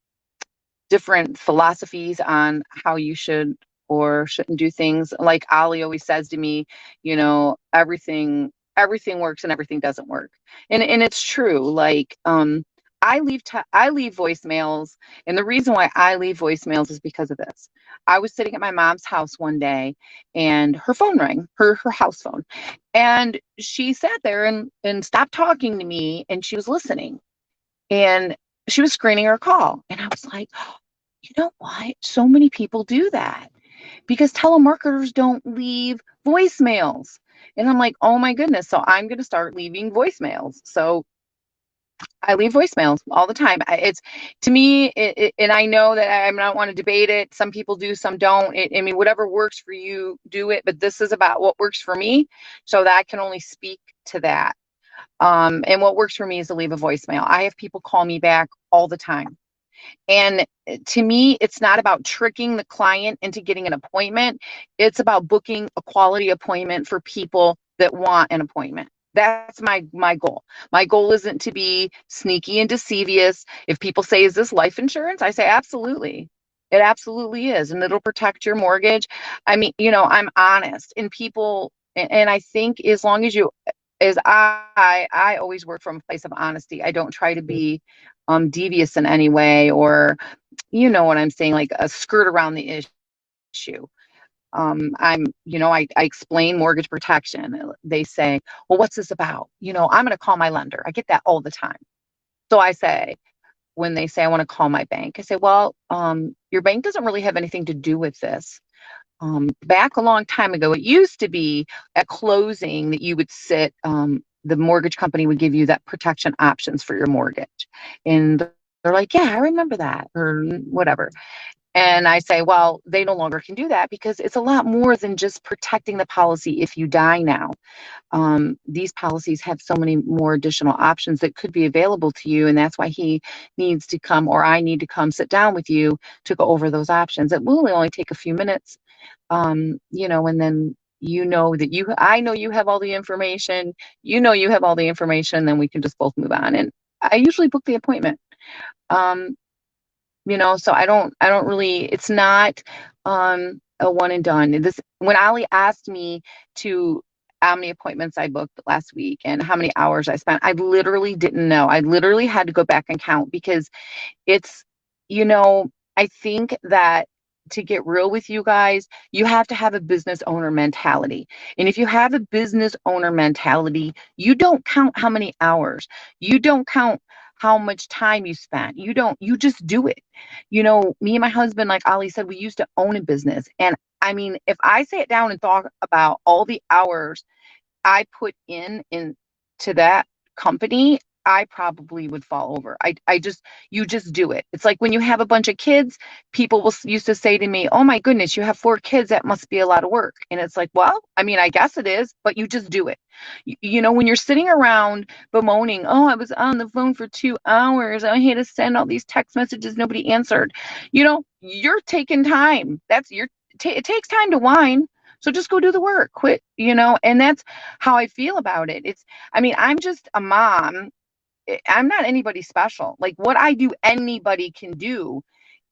different 0.90 1.38
philosophies 1.38 2.20
on 2.20 2.64
how 2.70 2.97
you 2.97 3.16
should 3.16 3.56
or 3.88 4.26
shouldn't 4.28 4.61
do 4.61 4.70
things. 4.73 5.14
Like 5.20 5.47
Ollie 5.52 5.85
always 5.85 6.06
says 6.06 6.28
to 6.30 6.38
me, 6.38 6.66
you 7.04 7.16
know, 7.16 7.59
everything 7.75 8.52
everything 8.78 9.20
works 9.20 9.44
and 9.44 9.52
everything 9.52 9.80
doesn't 9.80 10.09
work. 10.09 10.32
And 10.70 10.85
and 10.85 11.02
it's 11.04 11.23
true. 11.23 11.61
Like 11.73 12.16
um 12.26 12.64
I 13.02 13.20
leave 13.20 13.44
t- 13.44 13.59
I 13.73 13.90
leave 13.90 14.16
voicemails, 14.16 14.97
and 15.26 15.38
the 15.38 15.44
reason 15.44 15.75
why 15.75 15.90
I 15.97 16.16
leave 16.16 16.38
voicemails 16.40 16.90
is 16.90 17.00
because 17.00 17.30
of 17.32 17.38
this. 17.38 17.70
I 18.09 18.20
was 18.20 18.35
sitting 18.35 18.56
at 18.56 18.62
my 18.62 18.73
mom's 18.73 19.06
house 19.06 19.38
one 19.38 19.61
day, 19.61 19.97
and 20.37 20.76
her 20.76 20.94
phone 20.94 21.18
rang, 21.18 21.49
her 21.56 21.76
her 21.76 21.92
house 21.92 22.23
phone, 22.23 22.44
and 22.94 23.40
she 23.61 23.94
sat 23.94 24.20
there 24.25 24.47
and 24.47 24.70
and 24.85 25.04
stopped 25.04 25.32
talking 25.35 25.78
to 25.80 25.87
me, 25.87 26.26
and 26.30 26.44
she 26.44 26.56
was 26.56 26.68
listening, 26.68 27.20
and 27.90 28.37
she 28.68 28.82
was 28.82 28.92
screening 28.94 29.26
her 29.26 29.38
call, 29.38 29.85
and 29.90 30.00
I 30.00 30.09
was 30.09 30.26
like, 30.26 30.49
you 31.23 31.31
know 31.39 31.53
why 31.59 31.95
So 32.03 32.29
many 32.29 32.50
people 32.50 32.85
do 32.85 33.11
that 33.11 33.50
because 34.09 34.33
telemarketers 34.35 35.15
don't 35.15 35.45
leave 35.47 36.00
voicemails. 36.27 37.21
And 37.59 37.69
I'm 37.71 37.79
like, 37.79 37.97
oh 38.03 38.19
my 38.19 38.35
goodness. 38.35 38.69
So 38.69 38.85
I'm 38.87 39.09
going 39.09 39.19
to 39.19 39.25
start 39.25 39.57
leaving 39.57 39.93
voicemails. 39.93 40.61
So 40.65 41.05
I 42.23 42.35
leave 42.35 42.53
voicemails 42.53 43.00
all 43.11 43.27
the 43.27 43.35
time. 43.35 43.61
It's 43.71 44.00
to 44.43 44.53
me, 44.53 44.89
it, 44.97 45.15
it, 45.19 45.35
and 45.39 45.53
I 45.53 45.67
know 45.67 45.97
that 45.97 46.09
I, 46.11 46.29
I 46.29 46.33
don't 46.33 46.57
want 46.57 46.71
to 46.71 46.77
debate 46.77 47.11
it. 47.11 47.35
Some 47.35 47.53
people 47.53 47.77
do, 47.77 47.95
some 47.97 48.19
don't. 48.19 48.57
It, 48.57 48.73
I 48.77 48.83
mean, 48.83 48.97
whatever 48.97 49.29
works 49.29 49.61
for 49.61 49.73
you, 49.73 50.19
do 50.31 50.50
it. 50.50 50.62
But 50.67 50.81
this 50.81 51.00
is 51.03 51.12
about 51.12 51.43
what 51.43 51.59
works 51.61 51.83
for 51.83 51.97
me, 51.97 52.29
so 52.67 52.85
that 52.85 52.97
I 52.99 53.05
can 53.05 53.21
only 53.21 53.41
speak 53.41 53.81
to 54.07 54.21
that. 54.21 54.55
Um, 55.21 55.65
and 55.67 55.83
what 55.83 55.97
works 55.97 56.17
for 56.17 56.27
me 56.27 56.41
is 56.41 56.49
to 56.49 56.55
leave 56.55 56.73
a 56.73 56.77
voicemail. 56.77 57.25
I 57.27 57.45
have 57.45 57.57
people 57.57 57.81
call 57.81 58.05
me 58.05 58.21
back 58.21 58.50
all 58.73 58.89
the 58.89 58.99
time. 58.99 59.37
And 60.08 60.46
eh, 60.66 60.78
to 60.87 61.02
me, 61.02 61.37
it's 61.40 61.60
not 61.60 61.78
about 61.78 62.04
tricking 62.04 62.56
the 62.56 62.64
client 62.64 63.18
into 63.22 63.40
getting 63.40 63.66
an 63.66 63.72
appointment. 63.72 64.40
It's 64.78 65.00
about 65.00 65.28
booking 65.28 65.68
a 65.76 65.82
quality 65.82 66.30
appointment 66.30 66.88
for 66.88 67.00
people 67.00 67.56
that 67.78 67.94
want 67.94 68.32
an 68.32 68.40
appointment. 68.40 68.88
That's 69.14 69.60
my 69.60 69.84
my 69.92 70.16
goal. 70.16 70.44
My 70.72 70.84
goal 70.84 71.12
isn't 71.12 71.40
to 71.42 71.52
be 71.52 71.90
sneaky 72.08 72.60
and 72.60 72.68
deceivious. 72.68 73.44
If 73.66 73.80
people 73.80 74.02
say, 74.02 74.25
"Is 74.25 74.34
this 74.34 74.52
life 74.52 74.78
insurance?" 74.78 75.22
I 75.22 75.30
say, 75.30 75.46
"Absolutely." 75.46 76.28
It 76.70 76.80
absolutely 76.80 77.50
is, 77.50 77.72
and 77.72 77.82
it'll 77.82 78.00
protect 78.00 78.46
your 78.46 78.54
mortgage. 78.54 79.08
I 79.46 79.56
mean, 79.56 79.72
you 79.78 79.90
know, 79.90 80.04
I'm 80.04 80.28
honest, 80.37 80.92
and 80.96 81.10
people, 81.10 81.72
and 81.96 82.30
I 82.30 82.38
think 82.38 82.78
as 82.84 83.02
long 83.02 83.25
as 83.25 83.34
you, 83.34 83.50
eh, 83.66 83.72
as 84.00 84.18
I, 84.25 85.06
I 85.12 85.37
always 85.37 85.66
work 85.66 85.82
from 85.82 85.96
a 85.96 86.00
place 86.08 86.25
of 86.25 86.32
honesty. 86.34 86.82
I 86.82 86.90
don't 86.92 87.10
try 87.10 87.34
to 87.34 87.40
mm-hmm. 87.40 87.46
be 87.46 87.82
um, 88.29 88.50
devious 88.50 88.97
in 88.97 89.07
any 89.07 89.29
way, 89.29 89.71
or, 89.71 90.17
you 90.71 90.91
know, 90.91 91.05
what 91.05 91.19
I'm 91.19 91.31
saying, 91.31 91.55
like 91.55 91.71
a 91.79 91.89
skirt 91.89 92.29
around 92.29 92.55
the 92.55 92.85
issue 93.53 93.87
um, 94.53 94.93
I'm, 94.99 95.27
you 95.45 95.59
know, 95.59 95.73
I, 95.73 95.87
I 95.97 96.05
explain 96.05 96.59
mortgage 96.59 96.91
protection. 96.91 97.73
They 97.85 98.05
say, 98.05 98.41
well, 98.69 98.79
what's 98.79 98.97
this 98.97 99.11
about? 99.11 99.49
You 99.61 99.73
know, 99.73 99.89
I'm 99.91 100.05
going 100.05 100.12
to 100.12 100.19
call 100.19 100.37
my 100.37 100.50
lender. 100.50 100.83
I 100.87 100.91
get 100.91 101.07
that 101.09 101.23
all 101.25 101.41
the 101.41 101.50
time. 101.50 101.79
So 102.50 102.59
I 102.59 102.73
say, 102.73 103.17
when 103.77 103.95
they 103.95 104.07
say 104.09 104.25
I 104.25 104.29
want 104.29 104.41
to 104.41 104.47
call 104.47 104.69
my 104.69 104.85
bank, 104.85 105.19
I 105.19 105.23
say, 105.23 105.37
well, 105.37 105.75
um, 105.91 106.35
your 106.50 106.62
bank 106.62 106.85
doesn't 106.85 107.05
really 107.05 107.23
have 107.23 107.37
anything 107.37 107.67
to 107.67 107.75
do 107.75 107.99
with 107.99 108.19
this. 108.21 108.61
Um, 109.21 109.50
back 109.67 109.97
a 109.97 110.03
long 110.03 110.25
time 110.25 110.55
ago, 110.55 110.73
it 110.73 110.81
used 110.81 111.21
to 111.21 111.29
be 111.29 111.67
at 111.95 112.09
closing 112.09 112.91
that 112.91 113.03
you 113.03 113.17
would 113.17 113.31
sit, 113.31 113.75
um, 113.85 114.25
the 114.44 114.56
mortgage 114.56 114.97
company 114.97 115.26
would 115.26 115.38
give 115.38 115.54
you 115.54 115.66
that 115.66 115.85
protection 115.85 116.35
options 116.38 116.82
for 116.82 116.97
your 116.97 117.06
mortgage. 117.06 117.68
And 118.06 118.49
they're 118.85 118.92
like, 118.92 119.14
yeah, 119.14 119.30
I 119.35 119.38
remember 119.38 119.76
that, 119.78 120.09
or 120.14 120.44
whatever. 120.70 121.11
And 121.75 122.09
I 122.09 122.18
say, 122.18 122.42
well, 122.42 122.80
they 122.87 123.04
no 123.04 123.15
longer 123.15 123.41
can 123.41 123.54
do 123.54 123.69
that 123.69 123.91
because 123.91 124.21
it's 124.21 124.36
a 124.36 124.41
lot 124.41 124.67
more 124.67 124.97
than 124.97 125.17
just 125.17 125.45
protecting 125.45 125.99
the 125.99 126.06
policy 126.06 126.62
if 126.62 126.76
you 126.76 126.88
die 126.88 127.23
now. 127.23 127.52
Um, 128.12 128.58
these 128.67 128.93
policies 128.93 129.41
have 129.43 129.60
so 129.62 129.75
many 129.76 129.97
more 129.97 130.34
additional 130.34 130.75
options 130.78 131.21
that 131.21 131.36
could 131.36 131.52
be 131.52 131.67
available 131.67 132.12
to 132.12 132.30
you. 132.30 132.49
And 132.49 132.58
that's 132.58 132.78
why 132.78 132.88
he 132.88 133.23
needs 133.58 133.86
to 133.88 134.00
come 134.00 134.28
or 134.28 134.45
I 134.45 134.60
need 134.62 134.80
to 134.80 134.86
come 134.86 135.12
sit 135.12 135.28
down 135.28 135.54
with 135.54 135.71
you 135.71 135.99
to 136.25 136.34
go 136.34 136.47
over 136.47 136.71
those 136.71 136.91
options. 136.91 137.32
It 137.32 137.45
will 137.45 137.69
only 137.69 137.91
take 137.91 138.10
a 138.10 138.17
few 138.17 138.34
minutes, 138.34 138.78
um, 139.30 139.78
you 139.91 140.08
know, 140.08 140.26
and 140.26 140.41
then 140.41 140.76
you 141.00 141.25
know 141.26 141.54
that 141.56 141.73
you, 141.73 141.86
I 141.99 142.21
know 142.21 142.32
you 142.32 142.50
have 142.52 142.69
all 142.69 142.80
the 142.80 142.95
information, 142.95 143.75
you 144.02 144.21
know 144.21 144.32
you 144.32 144.50
have 144.50 144.65
all 144.65 144.76
the 144.76 144.89
information, 144.89 145.47
then 145.47 145.58
we 145.58 145.69
can 145.69 145.82
just 145.82 145.99
both 145.99 146.15
move 146.19 146.32
on. 146.32 146.56
And 146.56 146.73
I 147.02 147.17
usually 147.17 147.49
book 147.49 147.65
the 147.67 147.76
appointment. 147.76 148.21
Um, 148.91 149.28
you 150.26 150.39
know 150.39 150.56
so 150.58 150.73
i 150.73 150.86
don't 150.86 151.15
i 151.21 151.28
don't 151.30 151.47
really 151.47 151.84
it's 151.86 152.10
not 152.10 152.63
um 153.06 153.60
a 153.80 153.91
one 153.93 154.13
and 154.13 154.25
done 154.25 154.52
this 154.63 154.80
when 155.00 155.17
ollie 155.17 155.47
asked 155.52 155.89
me 155.89 156.23
to 156.56 157.02
how 157.43 157.56
many 157.56 157.71
appointments 157.71 158.19
i 158.19 158.28
booked 158.28 158.60
last 158.69 158.93
week 158.95 159.21
and 159.26 159.43
how 159.43 159.56
many 159.56 159.73
hours 159.76 160.08
i 160.08 160.17
spent 160.17 160.45
i 160.45 160.52
literally 160.52 161.17
didn't 161.17 161.49
know 161.49 161.67
i 161.67 161.80
literally 161.80 162.26
had 162.26 162.47
to 162.49 162.54
go 162.54 162.65
back 162.65 162.86
and 162.89 163.02
count 163.02 163.32
because 163.32 163.69
it's 164.26 164.65
you 165.08 165.25
know 165.25 165.71
i 165.97 166.06
think 166.08 166.56
that 166.65 167.08
to 167.52 167.63
get 167.65 167.86
real 167.86 168.10
with 168.10 168.30
you 168.30 168.43
guys, 168.45 168.89
you 169.13 169.26
have 169.26 169.47
to 169.49 169.54
have 169.56 169.75
a 169.75 169.80
business 169.80 170.23
owner 170.26 170.50
mentality. 170.50 171.28
And 171.58 171.69
if 171.69 171.78
you 171.78 171.86
have 171.86 172.15
a 172.15 172.21
business 172.21 172.76
owner 172.86 173.10
mentality, 173.13 173.95
you 174.17 174.34
don't 174.34 174.65
count 174.65 174.93
how 174.99 175.10
many 175.10 175.34
hours. 175.41 175.89
You 176.21 176.39
don't 176.41 176.67
count 176.67 177.00
how 177.36 177.58
much 177.58 177.89
time 177.89 178.26
you 178.26 178.34
spent. 178.34 178.78
You 178.78 178.95
don't, 178.95 179.17
you 179.21 179.36
just 179.36 179.67
do 179.67 179.89
it. 179.89 180.00
You 180.50 180.63
know, 180.63 180.95
me 181.00 181.17
and 181.17 181.21
my 181.23 181.28
husband, 181.30 181.69
like 181.69 181.89
Ollie 181.89 182.10
said, 182.10 182.28
we 182.28 182.39
used 182.39 182.58
to 182.58 182.67
own 182.76 182.97
a 182.97 183.02
business. 183.02 183.47
And 183.58 183.76
I 184.02 184.15
mean, 184.15 184.39
if 184.47 184.56
I 184.63 184.84
sat 184.84 185.08
down 185.08 185.32
and 185.32 185.41
thought 185.41 185.67
about 185.82 186.21
all 186.26 186.45
the 186.45 186.63
hours 186.71 187.25
I 187.84 188.06
put 188.19 188.34
in 188.49 188.84
into 188.93 189.75
that 189.76 190.06
company, 190.36 191.00
I 191.26 191.47
probably 191.47 192.09
would 192.09 192.25
fall 192.25 192.56
over. 192.59 192.76
I, 192.83 192.95
I 193.06 193.19
just, 193.19 193.43
you 193.71 193.87
just 193.87 194.13
do 194.13 194.33
it. 194.33 194.45
It's 194.52 194.65
like 194.65 194.80
when 194.80 194.93
you 194.93 195.00
have 195.00 195.21
a 195.21 195.26
bunch 195.26 195.49
of 195.49 195.56
kids, 195.56 195.99
people 196.33 196.63
will 196.63 196.75
used 196.85 197.06
to 197.06 197.15
say 197.15 197.39
to 197.39 197.47
me, 197.47 197.69
Oh 197.71 197.85
my 197.85 197.99
goodness, 198.00 198.37
you 198.37 198.43
have 198.43 198.59
four 198.59 198.78
kids. 198.78 199.11
That 199.11 199.25
must 199.25 199.49
be 199.49 199.61
a 199.61 199.67
lot 199.67 199.85
of 199.85 199.91
work. 199.91 200.17
And 200.30 200.41
it's 200.41 200.56
like, 200.56 200.71
well, 200.75 201.00
I 201.17 201.23
mean, 201.23 201.39
I 201.39 201.49
guess 201.50 201.76
it 201.76 201.87
is, 201.87 202.15
but 202.25 202.39
you 202.39 202.47
just 202.49 202.71
do 202.71 202.89
it. 202.89 202.99
You, 203.45 203.56
you 203.63 203.83
know, 203.83 203.93
when 203.93 204.06
you're 204.06 204.17
sitting 204.17 204.49
around 204.49 205.11
bemoaning, 205.33 205.87
Oh, 205.87 206.09
I 206.09 206.17
was 206.17 206.33
on 206.33 206.59
the 206.59 206.69
phone 206.69 206.95
for 206.95 207.09
two 207.09 207.39
hours. 207.47 208.04
I 208.04 208.19
had 208.19 208.37
to 208.37 208.45
send 208.45 208.76
all 208.76 208.87
these 208.87 209.04
text 209.04 209.37
messages. 209.37 209.76
Nobody 209.76 210.11
answered. 210.13 210.52
You 210.93 211.04
know, 211.04 211.23
you're 211.41 211.80
taking 211.87 212.25
time. 212.25 212.80
That's 212.89 213.11
your, 213.11 213.28
t- 213.59 213.71
it 213.71 213.85
takes 213.85 214.09
time 214.09 214.33
to 214.33 214.39
whine. 214.39 214.87
So 215.21 215.33
just 215.33 215.50
go 215.50 215.61
do 215.61 215.73
the 215.73 215.80
work, 215.80 216.13
quit, 216.13 216.43
you 216.56 216.75
know, 216.75 216.99
and 217.02 217.21
that's 217.21 217.45
how 217.78 217.97
I 217.97 218.09
feel 218.09 218.39
about 218.39 218.71
it. 218.71 218.83
It's, 218.85 219.04
I 219.33 219.41
mean, 219.41 219.54
I'm 219.59 219.78
just 219.78 220.09
a 220.15 220.21
mom 220.21 220.91
I'm 221.69 221.89
not 221.89 222.04
anybody 222.04 222.43
special. 222.43 222.97
Like 223.00 223.15
what 223.19 223.39
I 223.39 223.54
do, 223.54 223.73
anybody 223.82 224.50
can 224.52 224.73
do. 224.73 225.23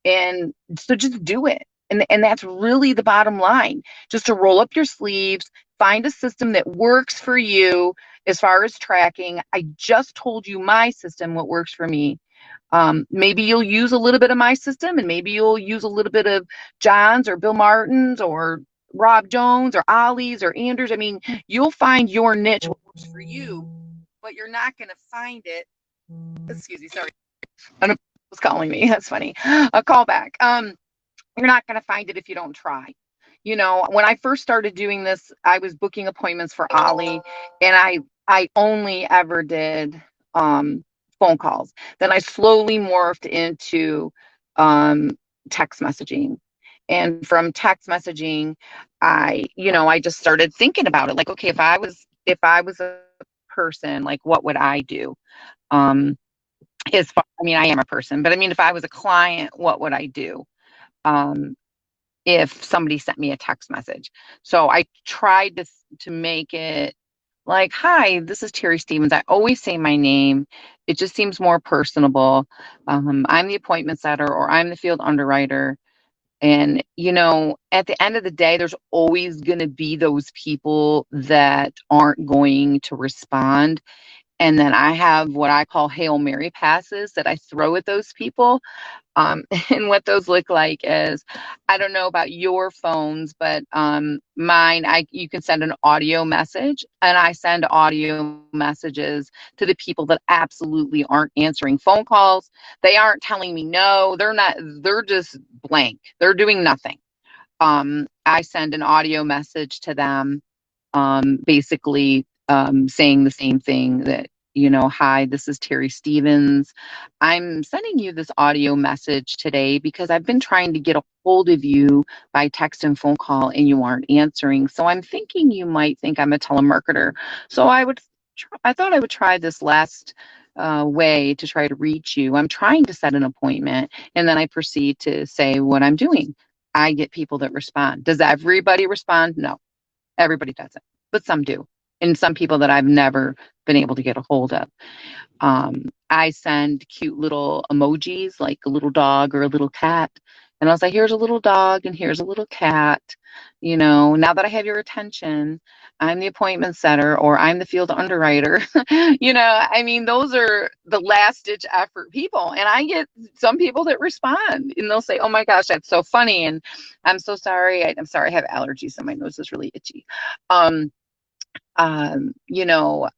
And 0.06 0.54
so 0.78 0.96
just 0.96 1.24
do 1.24 1.46
it. 1.46 1.64
And, 1.90 2.06
and 2.10 2.24
that's 2.24 2.44
really 2.44 2.94
the 2.94 3.04
bottom 3.04 3.38
line. 3.38 3.82
Just 4.10 4.26
to 4.28 4.34
roll 4.34 4.60
up 4.60 4.76
your 4.76 4.86
sleeves, 4.86 5.50
find 5.78 6.06
a 6.06 6.12
system 6.12 6.52
that 6.54 6.66
works 6.66 7.20
for 7.20 7.38
you 7.38 7.94
as 8.26 8.40
far 8.40 8.64
as 8.64 8.78
tracking. 8.78 9.40
I 9.54 9.66
just 9.76 10.16
told 10.16 10.48
you 10.48 10.60
my 10.60 10.90
system, 10.90 11.34
what 11.34 11.48
works 11.48 11.74
for 11.74 11.88
me. 11.88 12.18
Um, 12.72 13.06
maybe 13.10 13.44
you'll 13.44 13.62
use 13.62 13.92
a 13.92 13.98
little 13.98 14.20
bit 14.20 14.30
of 14.30 14.38
my 14.38 14.54
system 14.54 14.98
and 14.98 15.08
maybe 15.08 15.32
you'll 15.32 15.58
use 15.58 15.84
a 15.84 15.88
little 15.88 16.12
bit 16.12 16.26
of 16.26 16.46
John's 16.80 17.28
or 17.28 17.36
Bill 17.36 17.54
Martin's 17.54 18.20
or 18.20 18.62
Rob 18.94 19.28
Jones 19.28 19.76
or 19.76 19.84
Ollie's 19.88 20.42
or 20.42 20.54
Anders. 20.56 20.92
I 20.92 20.96
mean, 20.96 21.20
you'll 21.48 21.72
find 21.72 22.10
your 22.10 22.36
niche 22.36 22.68
what 22.68 22.78
works 22.86 23.04
for 23.06 23.20
you 23.20 23.68
but 24.22 24.34
you're 24.34 24.50
not 24.50 24.76
going 24.76 24.88
to 24.88 24.96
find 25.10 25.42
it. 25.44 25.66
Excuse 26.48 26.80
me, 26.80 26.88
sorry. 26.88 27.10
I 27.80 27.88
was 27.88 28.40
calling 28.40 28.70
me. 28.70 28.88
That's 28.88 29.08
funny. 29.08 29.34
A 29.44 29.82
callback. 29.82 30.30
Um, 30.40 30.74
you're 31.36 31.46
not 31.46 31.66
going 31.66 31.78
to 31.78 31.84
find 31.84 32.10
it 32.10 32.16
if 32.16 32.28
you 32.28 32.34
don't 32.34 32.54
try. 32.54 32.92
You 33.44 33.56
know, 33.56 33.86
when 33.90 34.04
I 34.04 34.16
first 34.16 34.42
started 34.42 34.74
doing 34.74 35.04
this, 35.04 35.30
I 35.44 35.58
was 35.58 35.74
booking 35.74 36.08
appointments 36.08 36.54
for 36.54 36.66
Ollie, 36.72 37.20
and 37.62 37.76
I 37.76 37.98
I 38.26 38.48
only 38.56 39.08
ever 39.08 39.42
did 39.42 40.00
um, 40.34 40.84
phone 41.18 41.38
calls. 41.38 41.72
Then 41.98 42.12
I 42.12 42.18
slowly 42.18 42.78
morphed 42.78 43.26
into 43.26 44.12
um, 44.56 45.16
text 45.50 45.80
messaging 45.80 46.36
and 46.88 47.26
from 47.26 47.52
text 47.52 47.88
messaging 47.88 48.54
i 49.02 49.44
you 49.56 49.72
know 49.72 49.88
i 49.88 50.00
just 50.00 50.18
started 50.18 50.52
thinking 50.54 50.86
about 50.86 51.08
it 51.08 51.16
like 51.16 51.28
okay 51.30 51.48
if 51.48 51.60
i 51.60 51.78
was 51.78 52.06
if 52.26 52.38
i 52.42 52.60
was 52.60 52.80
a 52.80 52.98
person, 53.58 54.04
like 54.04 54.20
what 54.24 54.44
would 54.44 54.56
I 54.56 54.80
do? 54.82 55.16
Um, 55.70 56.16
as 56.92 57.10
far, 57.12 57.24
I 57.40 57.44
mean, 57.44 57.56
I 57.56 57.66
am 57.66 57.80
a 57.80 57.84
person, 57.86 58.22
but 58.22 58.32
I 58.32 58.36
mean, 58.36 58.52
if 58.52 58.60
I 58.60 58.72
was 58.72 58.84
a 58.84 58.88
client, 58.88 59.52
what 59.58 59.80
would 59.82 59.94
I 59.94 60.06
do? 60.06 60.44
Um, 61.04 61.56
if 62.24 62.62
somebody 62.64 62.98
sent 62.98 63.18
me 63.18 63.32
a 63.32 63.36
text 63.36 63.70
message. 63.70 64.10
So 64.42 64.70
I 64.70 64.86
tried 65.06 65.56
to 65.56 65.62
to 66.00 66.10
make 66.12 66.54
it 66.54 66.94
like, 67.46 67.72
hi, 67.72 68.20
this 68.20 68.42
is 68.44 68.52
Teri 68.52 68.80
Stevens. 68.80 69.12
I 69.12 69.22
always 69.28 69.60
say 69.62 69.78
my 69.78 69.96
name. 69.96 70.46
It 70.86 70.98
just 70.98 71.14
seems 71.16 71.40
more 71.40 71.60
personable. 71.60 72.46
Um, 72.86 73.26
I'm 73.28 73.48
the 73.48 73.56
appointment 73.56 74.00
setter 74.00 74.28
or 74.32 74.50
I'm 74.50 74.70
the 74.70 74.76
field 74.76 75.00
underwriter. 75.02 75.76
And, 76.40 76.84
you 76.96 77.12
know, 77.12 77.56
at 77.72 77.86
the 77.86 78.00
end 78.02 78.16
of 78.16 78.24
the 78.24 78.30
day, 78.30 78.56
there's 78.58 78.74
always 78.92 79.40
going 79.40 79.58
to 79.60 79.68
be 79.68 79.96
those 79.96 80.30
people 80.34 81.06
that 81.10 81.74
aren't 81.90 82.26
going 82.26 82.80
to 82.82 82.96
respond. 82.96 83.80
And 84.40 84.58
then 84.58 84.72
I 84.72 84.92
have 84.92 85.30
what 85.30 85.50
I 85.50 85.64
call 85.64 85.88
Hail 85.88 86.18
Mary 86.18 86.50
passes 86.50 87.12
that 87.14 87.26
I 87.26 87.36
throw 87.36 87.74
at 87.76 87.86
those 87.86 88.12
people. 88.12 88.60
Um, 89.16 89.44
and 89.70 89.88
what 89.88 90.04
those 90.04 90.28
look 90.28 90.48
like 90.48 90.80
is, 90.84 91.24
I 91.68 91.76
don't 91.76 91.92
know 91.92 92.06
about 92.06 92.30
your 92.30 92.70
phones, 92.70 93.34
but 93.34 93.64
um, 93.72 94.20
mine, 94.36 94.86
I 94.86 95.06
you 95.10 95.28
can 95.28 95.42
send 95.42 95.64
an 95.64 95.74
audio 95.82 96.24
message, 96.24 96.84
and 97.02 97.18
I 97.18 97.32
send 97.32 97.66
audio 97.68 98.40
messages 98.52 99.30
to 99.56 99.66
the 99.66 99.74
people 99.76 100.06
that 100.06 100.22
absolutely 100.28 101.04
aren't 101.04 101.32
answering 101.36 101.78
phone 101.78 102.04
calls. 102.04 102.50
They 102.82 102.96
aren't 102.96 103.22
telling 103.22 103.54
me 103.54 103.64
no. 103.64 104.16
They're 104.16 104.32
not. 104.32 104.56
They're 104.82 105.02
just 105.02 105.36
blank. 105.68 106.00
They're 106.20 106.34
doing 106.34 106.62
nothing. 106.62 106.98
Um, 107.60 108.06
I 108.24 108.42
send 108.42 108.74
an 108.74 108.82
audio 108.82 109.24
message 109.24 109.80
to 109.80 109.94
them, 109.94 110.42
um, 110.94 111.40
basically 111.44 112.24
um, 112.48 112.88
saying 112.88 113.24
the 113.24 113.32
same 113.32 113.60
thing 113.60 114.04
that 114.04 114.28
you 114.54 114.70
know, 114.70 114.88
hi, 114.88 115.26
this 115.26 115.48
is 115.48 115.58
Teri 115.58 115.92
Stevens. 115.92 116.74
I'm 117.20 117.64
sending 117.64 117.98
you 118.00 118.12
this 118.12 118.30
audio 118.38 118.76
message 118.76 119.34
today 119.38 119.78
because 119.80 120.10
I've 120.10 120.26
been 120.26 120.40
trying 120.40 120.74
to 120.74 120.80
get 120.80 120.96
a 120.96 121.02
hold 121.24 121.48
of 121.50 121.64
you 121.64 122.04
by 122.34 122.48
text 122.48 122.84
and 122.84 122.98
phone 122.98 123.16
call 123.18 123.50
and 123.50 123.68
you 123.68 123.84
aren't 123.84 124.10
answering. 124.10 124.68
So 124.68 124.86
I'm 124.86 125.02
thinking 125.02 125.52
you 125.52 125.66
might 125.66 125.98
think 126.00 126.20
I'm 126.20 126.34
a 126.34 126.40
telemarketer. 126.40 127.12
So 127.50 127.68
I 127.68 127.84
would, 127.84 128.00
I 128.64 128.74
thought 128.74 128.94
I 128.94 129.00
would 129.00 129.10
try 129.10 129.38
this 129.38 129.62
last 129.62 130.14
uh, 130.56 130.84
way 130.86 131.34
to 131.36 131.48
try 131.48 131.68
to 131.68 131.76
reach 131.76 132.16
you. 132.16 132.36
I'm 132.36 132.48
trying 132.48 132.84
to 132.86 132.94
set 132.94 133.14
an 133.14 133.24
appointment 133.24 133.92
and 134.16 134.28
then 134.28 134.38
I 134.38 134.48
proceed 134.48 135.00
to 135.00 135.26
say 135.26 135.60
what 135.60 135.82
I'm 135.82 135.96
doing. 135.96 136.34
I 136.74 136.94
get 136.94 137.12
people 137.12 137.38
that 137.38 137.52
respond. 137.52 138.04
Does 138.04 138.20
everybody 138.20 138.86
respond? 138.88 139.36
No, 139.38 139.58
everybody 140.18 140.54
doesn't, 140.54 140.84
but 141.12 141.24
some 141.26 141.42
do 141.44 141.66
and 142.00 142.18
some 142.18 142.34
people 142.34 142.58
that 142.58 142.70
I've 142.70 142.84
never 142.84 143.34
been 143.66 143.76
able 143.76 143.94
to 143.94 144.02
get 144.02 144.16
a 144.16 144.24
hold 144.28 144.52
of. 144.52 144.68
Um, 145.40 145.90
I 146.10 146.30
send 146.30 146.88
cute 146.88 147.18
little 147.18 147.64
emojis 147.70 148.40
like 148.40 148.60
a 148.66 148.70
little 148.70 148.90
dog 148.90 149.34
or 149.34 149.42
a 149.42 149.48
little 149.48 149.68
cat. 149.68 150.10
And 150.60 150.68
I 150.68 150.72
was 150.72 150.82
like, 150.82 150.92
here's 150.92 151.12
a 151.12 151.16
little 151.16 151.38
dog 151.38 151.86
and 151.86 151.94
here's 151.94 152.18
a 152.18 152.24
little 152.24 152.46
cat. 152.46 153.02
You 153.60 153.76
know, 153.76 154.16
now 154.16 154.34
that 154.34 154.44
I 154.44 154.48
have 154.48 154.66
your 154.66 154.78
attention, 154.78 155.60
I'm 156.00 156.18
the 156.18 156.26
appointment 156.26 156.76
setter 156.76 157.16
or 157.16 157.38
I'm 157.38 157.60
the 157.60 157.66
field 157.66 157.92
underwriter. 157.92 158.60
you 159.20 159.32
know, 159.32 159.66
I 159.70 159.84
mean, 159.84 160.04
those 160.04 160.34
are 160.34 160.70
the 160.84 160.98
last 160.98 161.44
ditch 161.44 161.64
effort 161.72 162.10
people. 162.10 162.50
And 162.50 162.68
I 162.68 162.84
get 162.84 163.08
some 163.34 163.56
people 163.56 163.84
that 163.84 164.00
respond 164.00 164.74
and 164.76 164.90
they'll 164.90 165.00
say, 165.00 165.18
oh 165.18 165.28
my 165.28 165.44
gosh, 165.44 165.66
that's 165.66 165.88
so 165.88 166.02
funny. 166.02 166.46
And 166.46 166.62
I'm 167.04 167.20
so 167.20 167.36
sorry. 167.36 167.84
I, 167.84 167.94
am 167.96 168.06
sorry, 168.06 168.30
I 168.30 168.32
have 168.32 168.44
allergies 168.44 168.96
and 168.96 169.06
my 169.06 169.14
nose 169.14 169.38
is 169.38 169.52
really 169.52 169.70
itchy. 169.74 170.04
Um, 170.50 170.90
um, 171.76 172.32
you 172.48 172.66
know, 172.66 173.08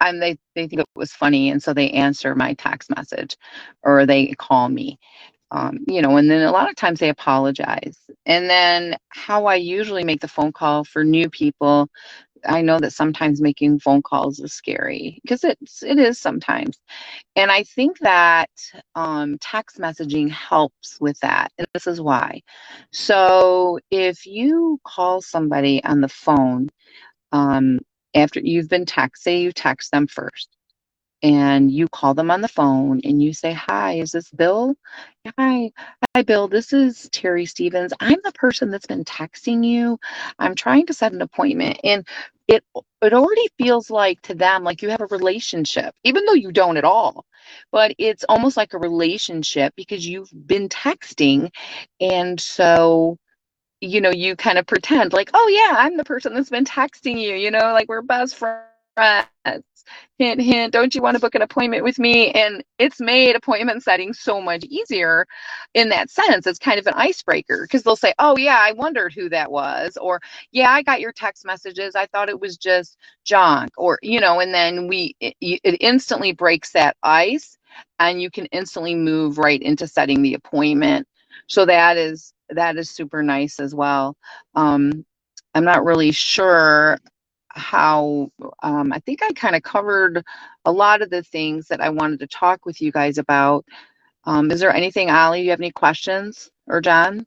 and 0.00 0.22
they, 0.22 0.38
they 0.56 0.68
think 0.68 0.82
it 0.82 0.86
was 0.96 1.12
funny 1.12 1.50
and 1.50 1.62
so 1.62 1.74
they 1.74 1.90
answer 1.90 2.34
my 2.36 2.54
text 2.54 2.90
message 2.96 3.36
or 3.84 4.06
they 4.06 4.28
call 4.38 4.68
me. 4.70 4.98
Um, 5.52 5.80
you 5.88 6.02
know 6.02 6.16
and 6.16 6.30
then 6.30 6.42
a 6.46 6.52
lot 6.52 6.70
of 6.70 6.76
times 6.76 7.00
they 7.00 7.10
apologize. 7.10 7.98
And 8.26 8.50
then 8.50 8.96
how 9.10 9.46
i 9.46 9.56
usually 9.56 10.04
make 10.04 10.20
the 10.20 10.28
phone 10.28 10.52
call 10.52 10.84
for 10.84 11.04
new 11.04 11.30
people 11.30 11.88
i 12.46 12.62
know 12.62 12.78
that 12.78 12.92
sometimes 12.92 13.40
making 13.40 13.78
phone 13.78 14.02
calls 14.02 14.38
is 14.40 14.52
scary 14.52 15.18
because 15.22 15.44
it's 15.44 15.82
it 15.82 15.98
is 15.98 16.18
sometimes. 16.18 16.78
And 17.36 17.50
i 17.50 17.62
think 17.64 17.98
that 18.00 18.50
um, 18.94 19.38
text 19.40 19.78
messaging 19.78 20.30
helps 20.30 20.98
with 21.00 21.18
that 21.20 21.52
and 21.58 21.66
this 21.74 21.86
is 21.86 22.00
why. 22.00 22.42
So 22.92 23.78
if 23.90 24.26
you 24.26 24.80
call 24.84 25.20
somebody 25.22 25.82
on 25.84 26.00
the 26.00 26.08
phone 26.08 26.68
um, 27.32 27.80
after 28.14 28.40
you've 28.40 28.68
been 28.68 28.86
text, 28.86 29.22
say 29.22 29.40
you 29.40 29.52
text 29.52 29.92
them 29.92 30.06
first 30.06 30.48
and 31.22 31.70
you 31.70 31.88
call 31.88 32.14
them 32.14 32.30
on 32.30 32.40
the 32.40 32.48
phone 32.48 33.00
and 33.04 33.22
you 33.22 33.32
say, 33.32 33.52
Hi, 33.52 33.94
is 33.94 34.12
this 34.12 34.30
Bill? 34.30 34.74
Hi, 35.38 35.70
hi, 36.14 36.22
Bill. 36.22 36.48
This 36.48 36.72
is 36.72 37.08
Teri 37.12 37.48
Stevens. 37.48 37.92
I'm 38.00 38.18
the 38.24 38.32
person 38.32 38.70
that's 38.70 38.86
been 38.86 39.04
texting 39.04 39.64
you. 39.64 39.98
I'm 40.38 40.54
trying 40.54 40.86
to 40.86 40.94
set 40.94 41.12
an 41.12 41.22
appointment. 41.22 41.78
And 41.84 42.06
it 42.48 42.64
it 43.02 43.12
already 43.12 43.46
feels 43.58 43.90
like 43.90 44.20
to 44.22 44.34
them 44.34 44.64
like 44.64 44.82
you 44.82 44.90
have 44.90 45.00
a 45.02 45.06
relationship, 45.06 45.94
even 46.04 46.24
though 46.24 46.34
you 46.34 46.52
don't 46.52 46.76
at 46.78 46.84
all. 46.84 47.26
But 47.72 47.94
it's 47.98 48.24
almost 48.28 48.56
like 48.56 48.74
a 48.74 48.78
relationship 48.78 49.74
because 49.76 50.06
you've 50.06 50.30
been 50.46 50.68
texting. 50.68 51.50
And 52.00 52.40
so 52.40 53.18
you 53.80 54.00
know, 54.00 54.10
you 54.10 54.36
kind 54.36 54.58
of 54.58 54.66
pretend 54.66 55.12
like, 55.12 55.30
oh 55.34 55.48
yeah, 55.48 55.76
I'm 55.78 55.96
the 55.96 56.04
person 56.04 56.34
that's 56.34 56.50
been 56.50 56.64
texting 56.64 57.20
you, 57.20 57.34
you 57.34 57.50
know, 57.50 57.72
like 57.72 57.88
we're 57.88 58.02
best 58.02 58.36
friends. 59.00 59.64
Hint, 60.18 60.40
hint, 60.40 60.72
don't 60.72 60.94
you 60.94 61.00
want 61.00 61.14
to 61.14 61.20
book 61.20 61.34
an 61.34 61.42
appointment 61.42 61.82
with 61.82 61.98
me? 61.98 62.30
And 62.32 62.62
it's 62.78 63.00
made 63.00 63.34
appointment 63.34 63.82
setting 63.82 64.12
so 64.12 64.40
much 64.40 64.62
easier 64.64 65.26
in 65.72 65.88
that 65.88 66.10
sense. 66.10 66.46
It's 66.46 66.58
kind 66.58 66.78
of 66.78 66.86
an 66.86 66.92
icebreaker 66.94 67.62
because 67.62 67.82
they'll 67.82 67.96
say, 67.96 68.12
oh 68.18 68.36
yeah, 68.36 68.58
I 68.60 68.72
wondered 68.72 69.14
who 69.14 69.30
that 69.30 69.50
was. 69.50 69.96
Or 69.96 70.20
yeah, 70.52 70.70
I 70.70 70.82
got 70.82 71.00
your 71.00 71.12
text 71.12 71.46
messages. 71.46 71.94
I 71.96 72.06
thought 72.06 72.28
it 72.28 72.38
was 72.38 72.58
just 72.58 72.98
junk. 73.24 73.70
Or, 73.78 73.98
you 74.02 74.20
know, 74.20 74.40
and 74.40 74.52
then 74.52 74.86
we, 74.86 75.16
it, 75.20 75.34
it 75.40 75.78
instantly 75.80 76.32
breaks 76.32 76.70
that 76.72 76.96
ice 77.02 77.56
and 77.98 78.20
you 78.20 78.30
can 78.30 78.46
instantly 78.46 78.94
move 78.94 79.38
right 79.38 79.62
into 79.62 79.88
setting 79.88 80.20
the 80.20 80.34
appointment. 80.34 81.08
So 81.46 81.64
that 81.64 81.96
is 81.96 82.34
that 82.50 82.76
is 82.76 82.90
super 82.90 83.22
nice 83.22 83.58
as 83.58 83.74
well. 83.74 84.16
Um, 84.54 85.04
I'm 85.54 85.64
not 85.64 85.84
really 85.84 86.12
sure 86.12 86.98
how, 87.50 88.30
um, 88.62 88.92
I 88.92 88.98
think 89.00 89.22
I 89.22 89.32
kind 89.32 89.56
of 89.56 89.62
covered 89.62 90.24
a 90.64 90.72
lot 90.72 91.02
of 91.02 91.10
the 91.10 91.22
things 91.22 91.68
that 91.68 91.80
I 91.80 91.90
wanted 91.90 92.20
to 92.20 92.26
talk 92.26 92.66
with 92.66 92.80
you 92.80 92.92
guys 92.92 93.18
about. 93.18 93.64
Um, 94.24 94.50
is 94.50 94.60
there 94.60 94.74
anything, 94.74 95.10
Ollie, 95.10 95.42
you 95.42 95.50
have 95.50 95.60
any 95.60 95.72
questions 95.72 96.50
or 96.66 96.80
John? 96.80 97.26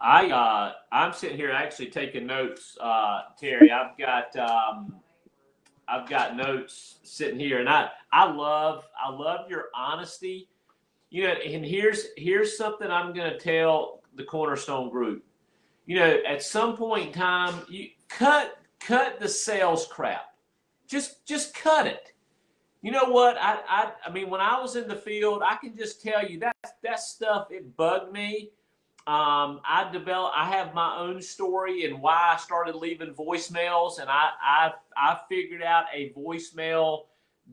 I 0.00 0.30
uh, 0.30 0.72
I'm 0.92 1.12
sitting 1.12 1.36
here 1.36 1.50
actually 1.50 1.88
taking 1.88 2.24
notes, 2.24 2.78
uh, 2.80 3.22
Teri. 3.40 3.72
I've 3.72 3.98
got 3.98 4.36
um, 4.36 4.94
I've 5.88 6.08
got 6.08 6.36
notes 6.36 6.98
sitting 7.02 7.40
here, 7.40 7.58
and 7.58 7.68
I 7.68 7.88
I 8.12 8.30
love 8.30 8.84
I 8.96 9.10
love 9.10 9.50
your 9.50 9.70
honesty 9.74 10.48
you 11.10 11.26
know, 11.26 11.32
and 11.32 11.64
here's 11.64 12.08
here's 12.16 12.56
something 12.56 12.90
I'm 12.90 13.12
going 13.14 13.32
to 13.32 13.38
tell 13.38 14.02
the 14.14 14.24
Cornerstone 14.24 14.90
Group. 14.90 15.24
You 15.86 15.98
know, 16.00 16.18
at 16.28 16.42
some 16.42 16.76
point 16.76 17.08
in 17.08 17.12
time, 17.12 17.54
you 17.68 17.88
cut 18.08 18.58
cut 18.80 19.20
the 19.20 19.28
sales 19.28 19.86
crap. 19.86 20.26
Just 20.86 21.26
just 21.26 21.54
cut 21.54 21.86
it. 21.86 22.12
You 22.82 22.92
know 22.92 23.06
what? 23.06 23.36
I 23.38 23.58
I 23.68 23.92
I 24.06 24.10
mean, 24.10 24.30
when 24.30 24.40
I 24.40 24.60
was 24.60 24.76
in 24.76 24.88
the 24.88 24.96
field, 24.96 25.42
I 25.44 25.56
can 25.56 25.76
just 25.76 26.02
tell 26.02 26.26
you 26.28 26.38
that 26.40 26.56
that 26.82 27.00
stuff 27.00 27.48
it 27.50 27.76
bugged 27.76 28.12
me. 28.12 28.50
Um, 29.06 29.60
I 29.66 29.88
developed. 29.90 30.34
I 30.36 30.44
have 30.50 30.74
my 30.74 30.98
own 30.98 31.22
story 31.22 31.86
and 31.86 32.02
why 32.02 32.34
I 32.34 32.36
started 32.36 32.74
leaving 32.74 33.14
voicemails, 33.14 34.00
and 34.00 34.10
I 34.10 34.30
I 34.42 34.72
I 34.96 35.18
figured 35.28 35.62
out 35.62 35.86
a 35.94 36.12
voicemail 36.16 37.06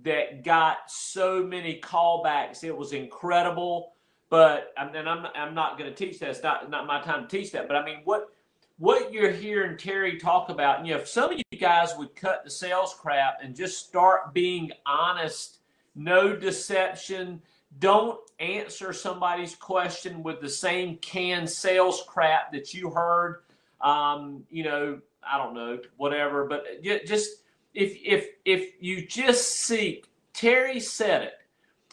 that 0.04 0.44
got 0.44 0.91
so 0.91 1.44
many 1.44 1.80
callbacks. 1.80 2.63
It 2.63 2.76
was 2.76 2.94
incredible. 2.94 3.94
But 4.30 4.74
and 4.78 4.98
I'm 4.98 5.28
I'm 5.36 5.54
not 5.54 5.78
going 5.78 5.89
to 5.89 5.96
teach 5.96 6.20
that. 6.20 6.30
It's 6.30 6.44
not 6.44 6.70
not 6.70 6.88
my 6.88 7.02
time 7.02 7.28
to 7.28 7.38
teach 7.38 7.52
that. 7.52 7.68
But 7.68 7.78
I 7.78 7.86
mean, 7.86 8.02
what 8.04 8.30
what 8.78 9.14
you're 9.14 9.32
hearing 9.32 9.78
Teri 9.78 10.20
talk 10.20 10.50
about, 10.50 10.86
you 10.86 10.94
know, 10.94 11.00
if 11.00 11.08
some 11.08 11.32
of 11.32 11.38
you 11.38 11.60
guys 11.60 11.94
would 11.98 12.16
cut 12.16 12.44
the 12.44 12.50
sales 12.50 12.94
crap 12.94 13.40
and 13.42 13.56
just 13.56 13.88
start 13.88 14.34
being 14.34 14.72
honest, 14.86 15.60
no 15.96 16.36
deception, 16.36 17.42
don't 17.80 18.20
answer 18.40 18.92
somebody's 18.92 19.56
question 19.56 20.24
with 20.24 20.42
the 20.42 20.50
same 20.50 20.98
canned 20.98 21.50
sales 21.50 22.04
crap 22.08 22.52
that 22.52 22.74
you 22.74 22.90
heard. 22.90 23.44
Um, 23.82 24.44
you 24.50 24.64
know, 24.64 25.00
I 25.28 25.38
don't 25.38 25.54
know, 25.54 25.80
whatever, 25.98 26.46
but 26.46 26.66
just 27.06 27.44
if 27.74 27.98
if 28.04 28.30
if 28.46 28.74
you 28.80 29.06
just 29.06 29.48
seek 29.52 30.08
teri 30.34 30.82
said 30.82 31.24
it 31.24 31.34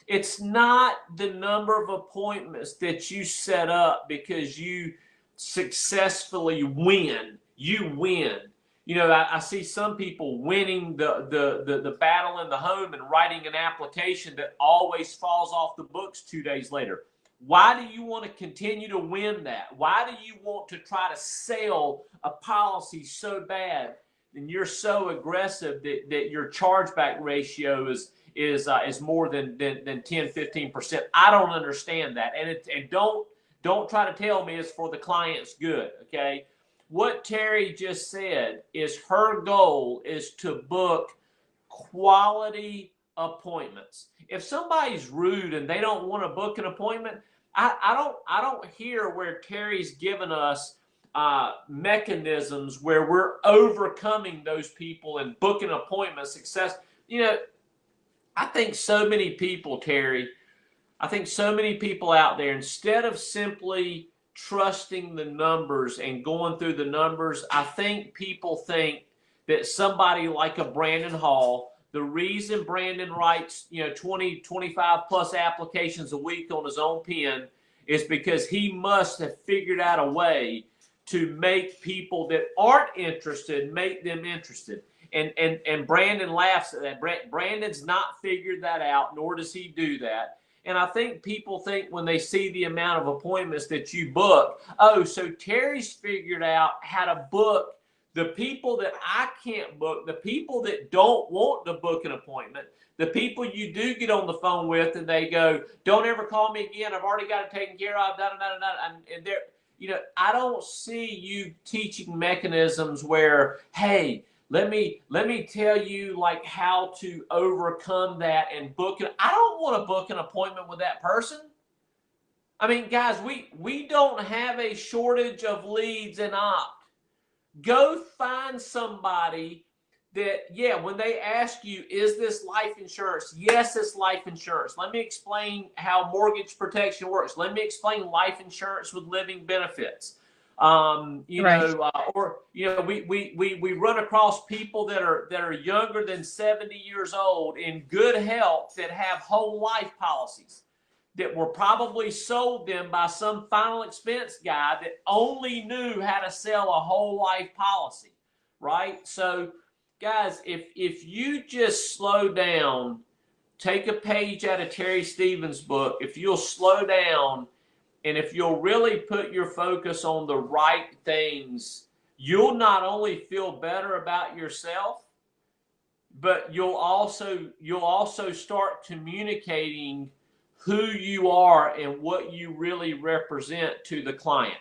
it's 0.06 0.40
not 0.40 0.96
the 1.16 1.30
number 1.30 1.82
of 1.82 1.88
appointments 1.88 2.74
that 2.74 3.10
you 3.10 3.24
set 3.24 3.68
up 3.68 4.06
because 4.08 4.58
you 4.58 4.92
successfully 5.42 6.62
win. 6.62 7.38
You 7.56 7.92
win. 7.96 8.38
You 8.84 8.96
know 8.96 9.10
I, 9.10 9.36
I, 9.36 9.38
see 9.38 9.62
some 9.62 9.96
people 9.96 10.42
winning 10.42 10.96
the, 10.96 11.28
the 11.30 11.62
the 11.64 11.82
the 11.82 11.96
battle 11.98 12.40
in 12.40 12.50
the 12.50 12.56
home 12.56 12.94
and 12.94 13.08
writing 13.08 13.46
an 13.46 13.54
application 13.54 14.34
that 14.36 14.56
always 14.58 15.14
falls 15.14 15.52
off 15.52 15.76
the 15.76 15.84
books 15.84 16.22
two 16.22 16.42
days 16.42 16.72
later. 16.72 17.04
Why 17.46 17.80
do 17.80 17.92
you 17.92 18.02
want 18.02 18.24
to 18.24 18.30
continue 18.30 18.88
to 18.88 18.98
win 18.98 19.44
that? 19.44 19.76
Why 19.76 20.04
do 20.04 20.26
you 20.26 20.34
want 20.42 20.68
to 20.68 20.78
try 20.78 21.10
to 21.12 21.16
sell 21.16 22.04
a 22.24 22.30
policy 22.30 23.04
so 23.04 23.40
bad 23.40 23.94
and 24.34 24.50
you're 24.50 24.66
so 24.66 25.10
aggressive 25.10 25.82
that, 25.82 26.08
that 26.10 26.30
your 26.30 26.50
chargeback 26.50 27.20
ratio 27.20 27.90
is 27.90 28.12
is 28.34 28.66
uh, 28.66 28.80
is 28.86 29.00
more 29.00 29.28
than, 29.28 29.58
than 29.58 29.84
than 29.84 30.02
10 30.02 30.28
15% 30.28 31.00
i 31.12 31.30
don't 31.30 31.50
understand 31.50 32.16
that. 32.16 32.32
And 32.38 32.48
it, 32.48 32.66
and 32.74 32.88
don't 32.90 33.26
don't 33.62 33.88
try 33.88 34.10
to 34.10 34.16
tell 34.16 34.44
me 34.44 34.56
it's 34.56 34.70
for 34.70 34.90
the 34.90 34.98
client's 34.98 35.54
good 35.54 35.90
okay 36.02 36.44
what 36.88 37.24
teri 37.24 37.76
just 37.76 38.10
said 38.10 38.62
is 38.74 38.98
her 39.08 39.40
goal 39.42 40.02
is 40.04 40.32
to 40.32 40.62
book 40.68 41.10
quality 41.72 42.92
appointments. 43.16 44.08
If 44.28 44.42
somebody's 44.42 45.08
rude 45.08 45.54
and 45.54 45.68
they 45.68 45.80
don't 45.80 46.06
want 46.06 46.22
to 46.22 46.28
book 46.28 46.58
an 46.58 46.66
appointment, 46.66 47.18
I, 47.54 47.76
I 47.82 47.94
don't 47.94 48.16
I 48.28 48.40
don't 48.40 48.64
hear 48.66 49.10
where 49.10 49.40
Teri's 49.40 49.92
given 49.92 50.32
us 50.32 50.76
uh, 51.14 51.52
mechanisms 51.68 52.80
where 52.80 53.10
we're 53.10 53.34
overcoming 53.44 54.42
those 54.44 54.70
people 54.70 55.18
and 55.18 55.38
booking 55.40 55.70
appointments. 55.70 56.32
Success, 56.32 56.76
you 57.08 57.22
know. 57.22 57.38
I 58.34 58.46
think 58.46 58.74
so 58.74 59.06
many 59.06 59.32
people, 59.32 59.78
Teri. 59.78 60.26
I 61.02 61.08
think 61.08 61.26
so 61.26 61.52
many 61.52 61.74
people 61.74 62.12
out 62.12 62.38
there, 62.38 62.54
instead 62.54 63.04
of 63.04 63.18
simply 63.18 64.10
trusting 64.34 65.16
the 65.16 65.24
numbers 65.24 65.98
and 65.98 66.24
going 66.24 66.58
through 66.58 66.74
the 66.74 66.84
numbers, 66.84 67.44
I 67.50 67.64
think 67.64 68.14
people 68.14 68.58
think 68.58 69.06
that 69.48 69.66
somebody 69.66 70.28
like 70.28 70.58
a 70.58 70.64
Brandon 70.64 71.12
Hall, 71.12 71.72
the 71.90 72.02
reason 72.02 72.62
Brandon 72.62 73.12
writes, 73.12 73.66
you 73.68 73.82
know, 73.82 73.92
20, 73.92 74.40
25 74.40 75.00
plus 75.08 75.34
applications 75.34 76.12
a 76.12 76.18
week 76.18 76.54
on 76.54 76.64
his 76.64 76.78
own 76.78 77.02
pen 77.02 77.48
is 77.88 78.04
because 78.04 78.46
he 78.46 78.72
must 78.72 79.18
have 79.18 79.40
figured 79.40 79.80
out 79.80 79.98
a 79.98 80.10
way 80.10 80.66
to 81.06 81.34
make 81.34 81.82
people 81.82 82.28
that 82.28 82.44
aren't 82.56 82.96
interested 82.96 83.72
make 83.72 84.04
them 84.04 84.24
interested. 84.24 84.84
And 85.12 85.32
and 85.36 85.60
and 85.66 85.86
Brandon 85.86 86.32
laughs 86.32 86.72
at 86.72 86.82
that. 86.82 87.00
Brandon's 87.30 87.84
not 87.84 88.20
figured 88.22 88.62
that 88.62 88.80
out, 88.80 89.14
nor 89.16 89.34
does 89.34 89.52
he 89.52 89.68
do 89.68 89.98
that. 89.98 90.38
And 90.64 90.78
I 90.78 90.86
think 90.86 91.22
people 91.22 91.58
think 91.58 91.90
when 91.90 92.04
they 92.04 92.18
see 92.18 92.50
the 92.52 92.64
amount 92.64 93.02
of 93.02 93.08
appointments 93.08 93.66
that 93.68 93.92
you 93.92 94.12
book, 94.12 94.62
oh, 94.78 95.02
so 95.04 95.28
Teri's 95.28 95.92
figured 95.92 96.42
out 96.42 96.72
how 96.82 97.04
to 97.06 97.26
book 97.30 97.76
the 98.14 98.26
people 98.26 98.76
that 98.76 98.92
I 99.02 99.30
can't 99.42 99.78
book, 99.78 100.06
the 100.06 100.12
people 100.12 100.62
that 100.62 100.90
don't 100.90 101.30
want 101.30 101.66
to 101.66 101.74
book 101.74 102.04
an 102.04 102.12
appointment, 102.12 102.66
the 102.98 103.06
people 103.06 103.44
you 103.44 103.72
do 103.72 103.94
get 103.94 104.10
on 104.10 104.26
the 104.26 104.34
phone 104.34 104.68
with 104.68 104.96
and 104.96 105.08
they 105.08 105.28
go, 105.28 105.62
don't 105.84 106.06
ever 106.06 106.24
call 106.24 106.52
me 106.52 106.66
again. 106.66 106.94
I've 106.94 107.02
already 107.02 107.26
got 107.26 107.46
it 107.46 107.50
taken 107.50 107.76
care 107.76 107.98
of. 107.98 108.16
Da, 108.16 108.28
da, 108.28 108.36
da, 108.36 108.58
da, 108.58 108.94
and 109.14 109.24
they're, 109.24 109.42
you 109.78 109.88
know, 109.88 109.98
I 110.16 110.30
don't 110.30 110.62
see 110.62 111.12
you 111.12 111.54
teaching 111.64 112.16
mechanisms 112.16 113.02
where, 113.02 113.58
hey, 113.74 114.24
let 114.52 114.68
me 114.68 115.00
let 115.08 115.26
me 115.26 115.44
tell 115.44 115.80
you 115.80 116.18
like 116.20 116.44
how 116.44 116.92
to 117.00 117.24
overcome 117.30 118.18
that 118.18 118.48
and 118.54 118.76
book 118.76 119.00
it. 119.00 119.14
I 119.18 119.30
don't 119.30 119.62
want 119.62 119.82
to 119.82 119.86
book 119.86 120.10
an 120.10 120.18
appointment 120.18 120.68
with 120.68 120.78
that 120.80 121.00
person. 121.00 121.40
I 122.60 122.68
mean, 122.68 122.90
guys, 122.90 123.18
we 123.22 123.48
we 123.58 123.88
don't 123.88 124.22
have 124.22 124.58
a 124.60 124.74
shortage 124.74 125.42
of 125.42 125.64
leads 125.64 126.18
in 126.18 126.34
opt. 126.34 126.84
Go 127.62 128.04
find 128.18 128.60
somebody 128.60 129.64
that 130.12 130.40
yeah, 130.52 130.78
when 130.78 130.98
they 130.98 131.18
ask 131.18 131.64
you, 131.64 131.84
is 131.90 132.18
this 132.18 132.44
life 132.44 132.76
insurance? 132.78 133.34
Yes, 133.34 133.74
it's 133.76 133.96
life 133.96 134.26
insurance. 134.26 134.76
Let 134.76 134.92
me 134.92 135.00
explain 135.00 135.70
how 135.76 136.10
mortgage 136.12 136.58
protection 136.58 137.08
works. 137.08 137.38
Let 137.38 137.54
me 137.54 137.62
explain 137.62 138.10
life 138.10 138.38
insurance 138.38 138.92
with 138.92 139.04
living 139.04 139.46
benefits 139.46 140.16
um, 140.62 141.24
you 141.26 141.42
right. 141.44 141.60
know, 141.70 141.80
uh, 141.82 142.02
or 142.14 142.36
you 142.52 142.66
know, 142.66 142.80
we, 142.80 143.02
we 143.02 143.34
we 143.36 143.58
we 143.60 143.72
run 143.72 143.98
across 143.98 144.46
people 144.46 144.86
that 144.86 145.02
are 145.02 145.26
that 145.30 145.40
are 145.40 145.52
younger 145.52 146.06
than 146.06 146.22
70 146.22 146.76
years 146.76 147.12
old 147.12 147.58
in 147.58 147.80
good 147.88 148.14
health 148.14 148.74
that 148.76 148.92
have 148.92 149.18
whole 149.18 149.60
life 149.60 149.90
policies 149.98 150.62
that 151.16 151.34
were 151.34 151.46
probably 151.46 152.12
sold 152.12 152.68
them 152.68 152.92
by 152.92 153.08
some 153.08 153.48
final 153.50 153.82
expense 153.82 154.38
guy 154.42 154.78
that 154.80 154.92
only 155.06 155.64
knew 155.64 156.00
how 156.00 156.20
to 156.20 156.30
sell 156.30 156.68
a 156.68 156.80
whole 156.80 157.20
life 157.20 157.52
policy, 157.56 158.12
right? 158.60 159.06
So, 159.06 159.50
guys, 160.00 160.42
if 160.46 160.66
if 160.76 161.04
you 161.04 161.42
just 161.42 161.96
slow 161.96 162.28
down, 162.32 163.00
take 163.58 163.88
a 163.88 163.94
page 163.94 164.44
out 164.44 164.60
of 164.60 164.68
Teri 164.68 165.04
Stevens' 165.04 165.60
book, 165.60 165.96
if 166.00 166.16
you'll 166.16 166.36
slow 166.36 166.86
down 166.86 167.48
and 168.04 168.18
if 168.18 168.34
you'll 168.34 168.60
really 168.60 168.98
put 168.98 169.32
your 169.32 169.46
focus 169.46 170.04
on 170.04 170.26
the 170.26 170.36
right 170.36 170.94
things, 171.04 171.86
you'll 172.16 172.54
not 172.54 172.82
only 172.82 173.26
feel 173.30 173.52
better 173.52 173.96
about 173.96 174.36
yourself, 174.36 175.04
but 176.20 176.52
you'll 176.52 176.74
also 176.74 177.50
you'll 177.60 177.80
also 177.80 178.32
start 178.32 178.84
communicating 178.84 180.10
who 180.58 180.86
you 180.86 181.30
are 181.30 181.74
and 181.74 182.00
what 182.00 182.32
you 182.32 182.54
really 182.56 182.94
represent 182.94 183.72
to 183.84 184.02
the 184.02 184.12
client. 184.12 184.58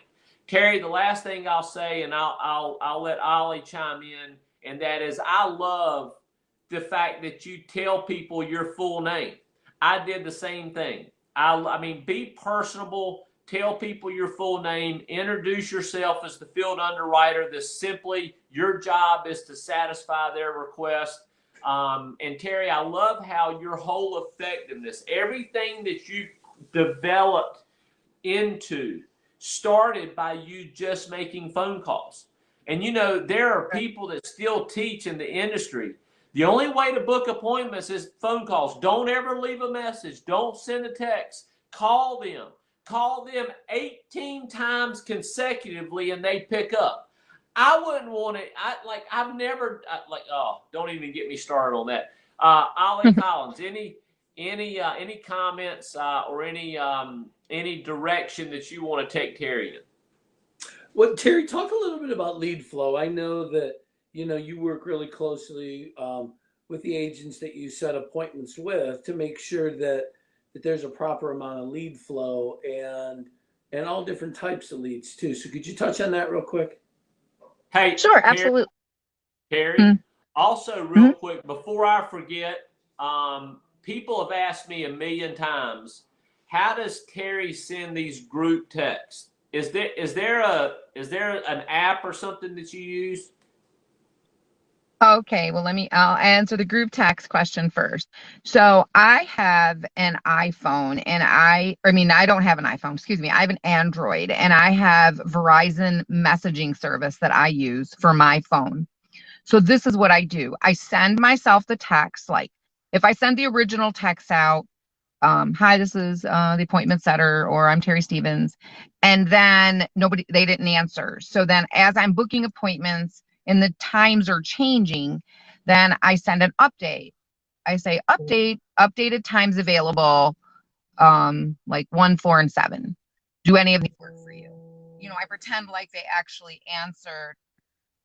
Teri, 0.48 0.80
the 0.80 0.88
last 0.88 1.22
thing 1.22 1.46
I'll 1.46 1.62
say, 1.62 2.02
and 2.02 2.14
I'll 2.14 2.38
I'll 2.40 2.78
I'll 2.80 3.02
let 3.02 3.18
Ollie 3.18 3.60
chime 3.60 4.02
in, 4.02 4.36
and 4.64 4.80
that 4.80 5.02
is 5.02 5.20
I 5.24 5.48
love 5.48 6.14
the 6.70 6.80
fact 6.80 7.22
that 7.22 7.44
you 7.44 7.58
tell 7.58 8.02
people 8.02 8.42
your 8.42 8.72
full 8.74 9.00
name. 9.00 9.34
I 9.80 10.04
did 10.04 10.24
the 10.24 10.32
same 10.32 10.72
thing. 10.72 11.06
I 11.36 11.54
I 11.54 11.80
mean, 11.80 12.04
be 12.06 12.36
personable 12.40 13.26
tell 13.52 13.74
people 13.74 14.10
your 14.10 14.28
full 14.28 14.62
name, 14.62 15.02
introduce 15.08 15.70
yourself 15.70 16.24
as 16.24 16.38
the 16.38 16.46
field 16.46 16.78
underwriter. 16.78 17.48
This 17.50 17.78
simply 17.78 18.36
your 18.50 18.78
job 18.78 19.26
is 19.26 19.42
to 19.42 19.54
satisfy 19.54 20.32
their 20.34 20.52
request. 20.52 21.20
Um, 21.62 22.16
and 22.20 22.36
Teri, 22.36 22.70
I 22.70 22.80
love 22.80 23.24
how 23.24 23.60
your 23.60 23.76
whole 23.76 24.26
effectiveness, 24.26 25.04
everything 25.06 25.84
that 25.84 26.08
you 26.08 26.28
developed 26.72 27.64
into, 28.24 29.02
started 29.38 30.16
by 30.16 30.32
you 30.32 30.64
just 30.72 31.10
making 31.10 31.50
phone 31.50 31.82
calls. 31.82 32.26
And 32.68 32.82
you 32.82 32.90
know, 32.90 33.18
there 33.18 33.52
are 33.52 33.68
people 33.68 34.06
that 34.08 34.26
still 34.26 34.64
teach 34.64 35.06
in 35.06 35.18
the 35.18 35.30
industry. 35.30 35.96
The 36.32 36.44
only 36.44 36.68
way 36.68 36.94
to 36.94 37.00
book 37.00 37.28
appointments 37.28 37.90
is 37.90 38.12
phone 38.20 38.46
calls. 38.46 38.80
Don't 38.80 39.10
ever 39.10 39.38
leave 39.38 39.60
a 39.60 39.70
message. 39.70 40.24
Don't 40.24 40.56
send 40.56 40.86
a 40.86 40.94
text. 40.94 41.48
Call 41.70 42.20
them 42.20 42.48
call 42.84 43.24
them 43.24 43.46
18 43.68 44.48
times 44.48 45.00
consecutively 45.00 46.10
and 46.10 46.24
they 46.24 46.40
pick 46.40 46.74
up. 46.74 47.10
I 47.54 47.82
wouldn't 47.84 48.10
want 48.10 48.38
it. 48.38 48.52
I 48.56 48.76
like. 48.86 49.04
I've 49.12 49.36
never 49.36 49.82
I, 49.90 50.00
like. 50.10 50.22
Oh, 50.32 50.62
don't 50.72 50.90
even 50.90 51.12
get 51.12 51.28
me 51.28 51.36
started 51.36 51.76
on 51.76 51.86
that. 51.88 52.12
Uh, 52.38 52.66
Ollie 52.78 53.12
Collins. 53.20 53.60
Any 53.60 53.96
any 54.38 54.80
uh, 54.80 54.94
any 54.98 55.16
comments 55.16 55.94
uh, 55.94 56.22
or 56.28 56.42
any 56.42 56.78
um, 56.78 57.26
any 57.50 57.82
direction 57.82 58.50
that 58.50 58.70
you 58.70 58.82
want 58.84 59.08
to 59.08 59.18
take 59.18 59.38
Teri 59.38 59.74
in? 59.74 59.80
Well, 60.94 61.12
Teri, 61.12 61.46
talk 61.46 61.70
a 61.70 61.74
little 61.74 61.98
bit 61.98 62.10
about 62.10 62.38
lead 62.38 62.64
flow. 62.64 62.96
I 62.96 63.08
know 63.08 63.48
that 63.50 63.76
you 64.14 64.24
know 64.24 64.36
you 64.36 64.58
work 64.58 64.86
really 64.86 65.06
closely 65.06 65.92
um, 65.98 66.32
with 66.68 66.82
the 66.82 66.96
agents 66.96 67.38
that 67.40 67.54
you 67.54 67.68
set 67.68 67.94
appointments 67.94 68.56
with 68.56 69.04
to 69.04 69.14
make 69.14 69.38
sure 69.38 69.76
that 69.76 70.06
that 70.52 70.62
there's 70.62 70.84
a 70.84 70.88
proper 70.88 71.32
amount 71.32 71.60
of 71.60 71.68
lead 71.68 71.98
flow 71.98 72.58
and 72.68 73.28
and 73.72 73.86
all 73.86 74.04
different 74.04 74.36
types 74.36 74.70
of 74.70 74.80
leads 74.80 75.16
too. 75.16 75.34
So 75.34 75.48
could 75.48 75.66
you 75.66 75.74
touch 75.74 76.00
on 76.00 76.10
that 76.10 76.30
real 76.30 76.42
quick? 76.42 76.80
Hey, 77.70 77.96
sure, 77.96 78.20
absolutely. 78.24 78.66
Teri, 79.50 79.76
mm-hmm. 79.76 79.92
also 80.36 80.84
real 80.84 81.04
mm-hmm. 81.04 81.18
quick 81.18 81.46
before 81.46 81.86
I 81.86 82.06
forget, 82.06 82.68
um, 82.98 83.60
people 83.82 84.22
have 84.22 84.32
asked 84.32 84.68
me 84.68 84.84
a 84.84 84.92
million 84.92 85.34
times, 85.34 86.04
how 86.46 86.74
does 86.74 87.04
Teri 87.12 87.54
send 87.54 87.96
these 87.96 88.26
group 88.26 88.68
texts? 88.68 89.30
Is 89.52 89.70
there 89.70 89.90
is 89.96 90.14
there 90.14 90.40
a 90.40 90.74
is 90.94 91.08
there 91.08 91.42
an 91.48 91.64
app 91.68 92.04
or 92.04 92.12
something 92.12 92.54
that 92.54 92.72
you 92.72 92.80
use? 92.80 93.32
Okay, 95.02 95.50
well, 95.52 95.64
let 95.64 95.74
me, 95.74 95.88
I'll 95.92 96.16
answer 96.18 96.56
the 96.56 96.64
group 96.64 96.90
text 96.92 97.28
question 97.28 97.70
first. 97.70 98.08
So 98.44 98.86
I 98.94 99.24
have 99.24 99.84
an 99.96 100.18
iPhone 100.26 101.02
and 101.06 101.24
I, 101.24 101.76
I 101.84 101.92
mean, 101.92 102.12
I 102.12 102.26
don't 102.26 102.42
have 102.44 102.58
an 102.58 102.66
iPhone, 102.66 102.94
excuse 102.94 103.20
me, 103.20 103.30
I 103.30 103.40
have 103.40 103.50
an 103.50 103.58
Android 103.64 104.30
and 104.30 104.52
I 104.52 104.70
have 104.72 105.16
Verizon 105.26 106.04
messaging 106.10 106.78
service 106.78 107.18
that 107.18 107.34
I 107.34 107.48
use 107.48 107.94
for 108.00 108.14
my 108.14 108.42
phone. 108.42 108.86
So 109.44 109.60
this 109.60 109.86
is 109.86 109.96
what 109.96 110.12
I 110.12 110.24
do 110.24 110.56
I 110.62 110.74
send 110.74 111.20
myself 111.20 111.66
the 111.66 111.76
text, 111.76 112.30
like 112.30 112.50
if 112.92 113.04
I 113.04 113.12
send 113.12 113.38
the 113.38 113.46
original 113.46 113.92
text 113.92 114.30
out, 114.30 114.66
um, 115.22 115.54
hi, 115.54 115.78
this 115.78 115.94
is 115.96 116.24
uh, 116.24 116.56
the 116.56 116.64
appointment 116.64 117.02
setter, 117.02 117.46
or 117.48 117.68
I'm 117.68 117.80
Teri 117.80 118.02
Stevens, 118.02 118.56
and 119.02 119.28
then 119.28 119.86
nobody, 119.96 120.24
they 120.32 120.46
didn't 120.46 120.68
answer. 120.68 121.18
So 121.20 121.44
then 121.44 121.66
as 121.72 121.96
I'm 121.96 122.12
booking 122.12 122.44
appointments, 122.44 123.22
and 123.46 123.62
the 123.62 123.74
times 123.78 124.28
are 124.28 124.40
changing, 124.40 125.22
then 125.66 125.96
I 126.02 126.14
send 126.16 126.42
an 126.42 126.52
update. 126.60 127.12
I 127.66 127.76
say 127.76 128.00
update, 128.10 128.58
updated 128.78 129.24
times 129.24 129.56
available, 129.58 130.34
um, 130.98 131.56
like 131.66 131.86
one, 131.90 132.16
four, 132.16 132.40
and 132.40 132.50
seven. 132.50 132.96
Do 133.44 133.56
any 133.56 133.74
of 133.74 133.82
these 133.82 133.92
work 133.98 134.18
for 134.24 134.32
you? 134.32 134.50
You 135.00 135.08
know, 135.08 135.14
I 135.20 135.26
pretend 135.26 135.68
like 135.68 135.90
they 135.92 136.02
actually 136.12 136.60
answered 136.82 137.34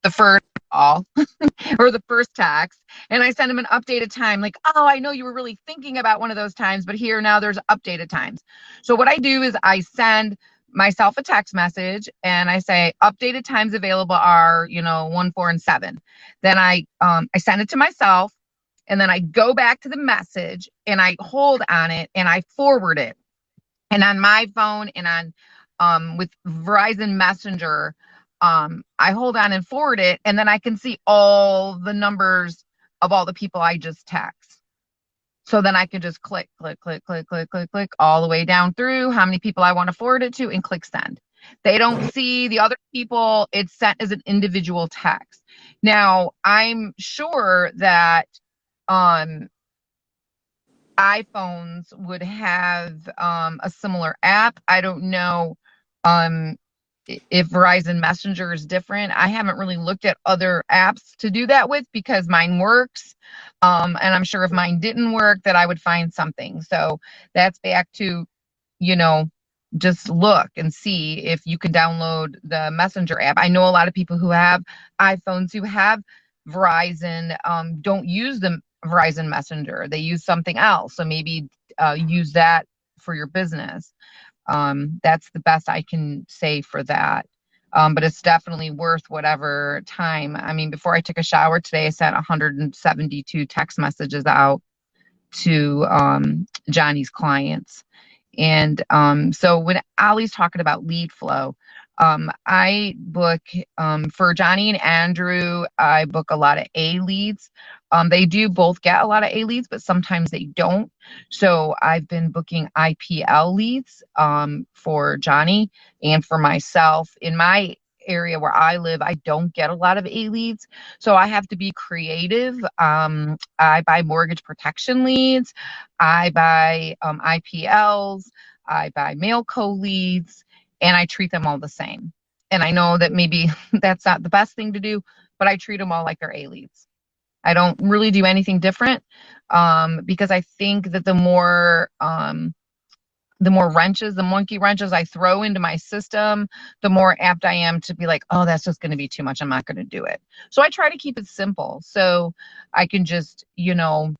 the 0.04 0.12
first 0.12 0.44
call 0.72 1.06
or 1.80 1.92
the 1.92 2.02
first 2.08 2.34
text, 2.36 2.80
and 3.10 3.24
I 3.24 3.32
send 3.32 3.50
them 3.50 3.60
an 3.60 3.66
updated 3.66 4.12
time, 4.12 4.42
like, 4.42 4.56
oh, 4.76 4.86
I 4.86 5.00
know 5.00 5.12
you 5.12 5.24
were 5.24 5.34
really 5.34 5.58
thinking 5.68 5.98
about 5.98 6.20
one 6.20 6.32
of 6.32 6.38
those 6.38 6.54
times, 6.54 6.86
but 6.86 6.96
here 6.96 7.22
now 7.22 7.40
there's 7.40 7.60
updated 7.70 8.10
times. 8.10 8.42
So 8.84 8.96
what 8.96 9.08
I 9.08 9.18
do 9.18 9.42
is 9.42 9.56
I 9.64 9.80
send 9.82 10.38
myself 10.78 11.18
a 11.18 11.24
text 11.24 11.56
message 11.56 12.10
and 12.24 12.52
I 12.52 12.60
say 12.62 12.94
updated 13.04 13.46
times 13.46 13.76
available 13.76 14.16
are, 14.16 14.68
you 14.72 14.84
know, 14.84 15.08
one, 15.08 15.34
four, 15.34 15.52
and 15.52 15.62
seven. 15.62 16.02
Then 16.44 16.60
I 16.60 16.88
um 17.02 17.30
I 17.36 17.40
send 17.40 17.62
it 17.62 17.70
to 17.72 17.78
myself 17.78 18.34
and 18.88 19.02
then 19.02 19.12
I 19.12 19.20
go 19.22 19.56
back 19.56 19.82
to 19.82 19.90
the 19.90 19.98
message 19.98 20.70
and 20.88 21.02
I 21.02 21.18
hold 21.22 21.64
on 21.70 21.92
it 21.92 22.12
and 22.16 22.30
I 22.30 22.44
forward 22.58 23.00
it. 23.00 23.18
And 23.92 24.04
on 24.04 24.20
my 24.20 24.48
phone 24.56 24.90
and 24.96 25.08
on 25.08 25.34
um 25.80 26.18
with 26.18 26.32
Verizon 26.48 27.14
Messenger, 27.16 27.96
um 28.42 28.84
I 29.00 29.12
hold 29.14 29.38
on 29.38 29.54
and 29.54 29.68
forward 29.68 30.00
it 30.02 30.22
and 30.26 30.40
then 30.40 30.50
I 30.50 30.60
can 30.60 30.78
see 30.78 31.00
all 31.08 31.80
the 31.80 31.94
numbers 31.94 32.66
of 33.02 33.12
all 33.14 33.26
the 33.26 33.34
people 33.34 33.62
I 33.62 33.78
just 33.78 34.08
text. 34.08 34.47
So 35.48 35.62
then 35.62 35.78
I 35.78 35.88
can 35.88 36.02
just 36.02 36.22
click, 36.22 36.50
click, 36.60 36.80
click, 36.82 37.06
click, 37.06 37.28
click, 37.28 37.50
click, 37.50 37.72
click 37.72 37.92
all 38.00 38.22
the 38.22 38.30
way 38.30 38.46
down 38.46 38.74
through 38.76 39.12
how 39.12 39.26
many 39.26 39.40
people 39.40 39.64
I 39.64 39.74
want 39.74 39.88
to 39.88 39.94
forward 39.94 40.24
it 40.24 40.36
to 40.36 40.50
and 40.52 40.64
click 40.64 40.86
send. 40.86 41.22
They 41.64 41.80
don't 41.80 42.12
see 42.12 42.50
the 42.50 42.60
other 42.60 42.76
people. 42.94 43.48
It's 43.54 43.74
sent 43.74 44.02
as 44.02 44.12
an 44.12 44.22
individual 44.26 44.90
text. 44.90 45.42
Now, 45.82 46.32
I'm 46.44 46.94
sure 47.00 47.72
that 47.78 48.28
um, 48.90 49.48
iPhones 50.98 51.88
would 51.98 52.24
have 52.24 53.10
um, 53.18 53.62
a 53.64 53.70
similar 53.70 54.16
app. 54.24 54.60
I 54.68 54.82
don't 54.82 55.04
know 55.06 55.56
um, 56.04 56.58
if 57.08 57.50
Verizon 57.50 58.00
Messenger 58.00 58.54
is 58.54 58.66
different. 58.66 59.14
I 59.16 59.28
haven't 59.28 59.58
really 59.58 59.78
looked 59.78 60.06
at 60.06 60.18
other 60.26 60.64
apps 60.72 61.16
to 61.18 61.30
do 61.30 61.48
that 61.48 61.70
with 61.70 61.86
because 61.92 62.28
mine 62.28 62.60
works. 62.60 63.16
Um, 63.62 63.98
and 64.02 64.14
I'm 64.14 64.24
sure 64.24 64.44
if 64.44 64.52
mine 64.52 64.80
didn't 64.80 65.14
work, 65.14 65.40
that 65.44 65.56
I 65.56 65.66
would 65.66 65.82
find 65.82 66.14
something. 66.14 66.62
So 66.62 67.00
that's 67.34 67.60
back 67.60 67.92
to, 67.94 68.26
you 68.80 68.96
know, 68.96 69.30
just 69.78 70.10
look 70.10 70.50
and 70.56 70.74
see 70.74 71.26
if 71.26 71.42
you 71.46 71.58
can 71.58 71.74
download 71.74 72.36
the 72.44 72.72
Messenger 72.72 73.22
app. 73.22 73.38
I 73.38 73.50
know 73.50 73.64
a 73.64 73.72
lot 73.72 73.88
of 73.88 73.94
people 73.94 74.18
who 74.18 74.30
have 74.32 74.64
iPhones 75.02 75.54
who 75.54 75.64
have 75.64 76.02
Verizon 76.50 77.38
um, 77.46 77.82
don't 77.82 78.08
use 78.08 78.40
the 78.40 78.60
Verizon 78.86 79.28
Messenger. 79.28 79.88
They 79.90 80.00
use 80.00 80.24
something 80.24 80.58
else. 80.58 80.96
So 80.96 81.04
maybe 81.04 81.50
uh, 81.80 81.98
use 82.00 82.34
that 82.34 82.66
for 83.00 83.14
your 83.14 83.28
business. 83.28 83.94
Um, 84.48 85.00
that's 85.04 85.30
the 85.32 85.40
best 85.40 85.70
I 85.70 85.84
can 85.84 86.26
say 86.30 86.62
for 86.62 86.84
that. 86.84 87.26
Um, 87.74 87.94
but 87.94 88.04
it's 88.04 88.22
definitely 88.22 88.72
worth 88.72 89.04
whatever 89.10 89.82
time. 89.86 90.36
I 90.36 90.54
mean, 90.54 90.72
before 90.72 90.96
I 90.96 91.02
took 91.02 91.18
a 91.18 91.24
shower 91.24 91.60
today, 91.60 91.88
I 91.88 91.90
sent 91.90 92.16
172 92.16 93.46
text 93.46 93.78
messages 93.78 94.26
out 94.26 94.62
to 95.32 95.86
um, 95.90 96.48
Johnny's 96.70 97.10
clients. 97.10 97.84
And 98.38 98.82
um, 98.90 99.34
so 99.34 99.60
when 99.60 99.82
Ollie's 100.00 100.32
talking 100.32 100.62
about 100.62 100.86
lead 100.86 101.12
flow, 101.12 101.56
um, 102.00 102.32
I 102.46 102.96
book 102.98 103.42
um, 103.78 104.10
for 104.10 104.34
Johnny 104.34 104.70
and 104.70 104.82
Andrew, 104.82 105.66
I 105.80 106.06
book 106.06 106.30
a 106.30 106.38
lot 106.38 106.60
of 106.60 106.68
A 106.76 107.00
leads. 107.00 107.50
Um, 107.92 108.10
they 108.10 108.26
do 108.28 108.50
both 108.50 108.82
get 108.82 109.02
a 109.04 109.08
lot 109.08 109.24
of 109.24 109.32
A 109.32 109.46
leads, 109.46 109.70
but 109.70 109.84
sometimes 109.84 110.32
they 110.32 110.46
don't. 110.46 110.92
So 111.32 111.76
I've 111.82 112.08
been 112.08 112.32
booking 112.32 112.70
IPL 112.78 113.56
leads 113.56 114.04
um, 114.18 114.68
for 114.74 115.18
Johnny 115.18 115.72
and 116.04 116.26
for 116.26 116.40
myself. 116.40 117.12
In 117.22 117.38
my 117.38 117.76
area 118.08 118.40
where 118.40 118.56
I 118.56 118.78
live, 118.78 119.02
I 119.04 119.16
don't 119.26 119.54
get 119.54 119.72
a 119.72 119.76
lot 119.76 119.98
of 120.00 120.08
A 120.08 120.30
leads. 120.30 120.68
So 121.00 121.16
I 121.16 121.28
have 121.28 121.48
to 121.50 121.58
be 121.58 121.74
creative. 121.76 122.58
Um, 122.80 123.38
I 123.60 123.82
buy 123.84 124.04
mortgage 124.04 124.44
protection 124.44 125.06
leads, 125.06 125.54
I 126.00 126.32
buy 126.32 126.98
um, 127.04 127.22
IPLs, 127.26 128.26
I 128.68 128.92
buy 128.96 129.16
mail 129.16 129.44
co 129.46 129.72
leads, 129.72 130.46
and 130.82 130.98
I 130.98 131.08
treat 131.08 131.32
them 131.32 131.48
all 131.48 131.60
the 131.60 131.70
same. 131.70 132.14
And 132.52 132.64
I 132.64 132.72
know 132.72 132.98
that 132.98 133.14
maybe 133.14 133.48
that's 133.74 134.06
not 134.06 134.24
the 134.24 134.30
best 134.30 134.56
thing 134.56 134.74
to 134.74 134.82
do, 134.82 135.04
but 135.40 135.50
I 135.50 135.58
treat 135.58 135.78
them 135.80 135.92
all 135.94 136.06
like 136.06 136.20
they're 136.20 136.36
A 136.36 136.48
leads. 136.48 136.88
I 137.48 137.56
don't 137.56 137.80
really 137.82 138.12
do 138.12 138.26
anything 138.26 138.60
different 138.60 139.04
um, 139.52 140.02
because 140.06 140.32
I 140.32 140.42
think 140.42 140.92
that 140.92 141.06
the 141.06 141.16
more 141.16 141.90
um, 142.02 142.54
the 143.40 143.52
more 143.52 143.72
wrenches, 143.72 144.16
the 144.16 144.24
monkey 144.24 144.58
wrenches 144.58 144.94
I 144.94 145.04
throw 145.04 145.44
into 145.44 145.60
my 145.60 145.76
system, 145.78 146.48
the 146.82 146.90
more 146.90 147.16
apt 147.20 147.46
I 147.46 147.54
am 147.54 147.82
to 147.82 147.96
be 147.96 148.08
like, 148.08 148.24
oh, 148.32 148.46
that's 148.46 148.64
just 148.64 148.82
going 148.82 148.92
to 148.92 148.98
be 148.98 149.08
too 149.08 149.24
much. 149.24 149.42
I'm 149.42 149.50
not 149.50 149.66
going 149.66 149.78
to 149.78 149.84
do 149.84 150.06
it. 150.06 150.22
So 150.50 150.62
I 150.64 150.70
try 150.70 150.90
to 150.90 150.98
keep 150.98 151.20
it 151.20 151.28
simple. 151.28 151.82
So 151.84 152.34
I 152.74 152.88
can 152.88 153.06
just, 153.06 153.46
you 153.56 153.76
know, 153.76 154.16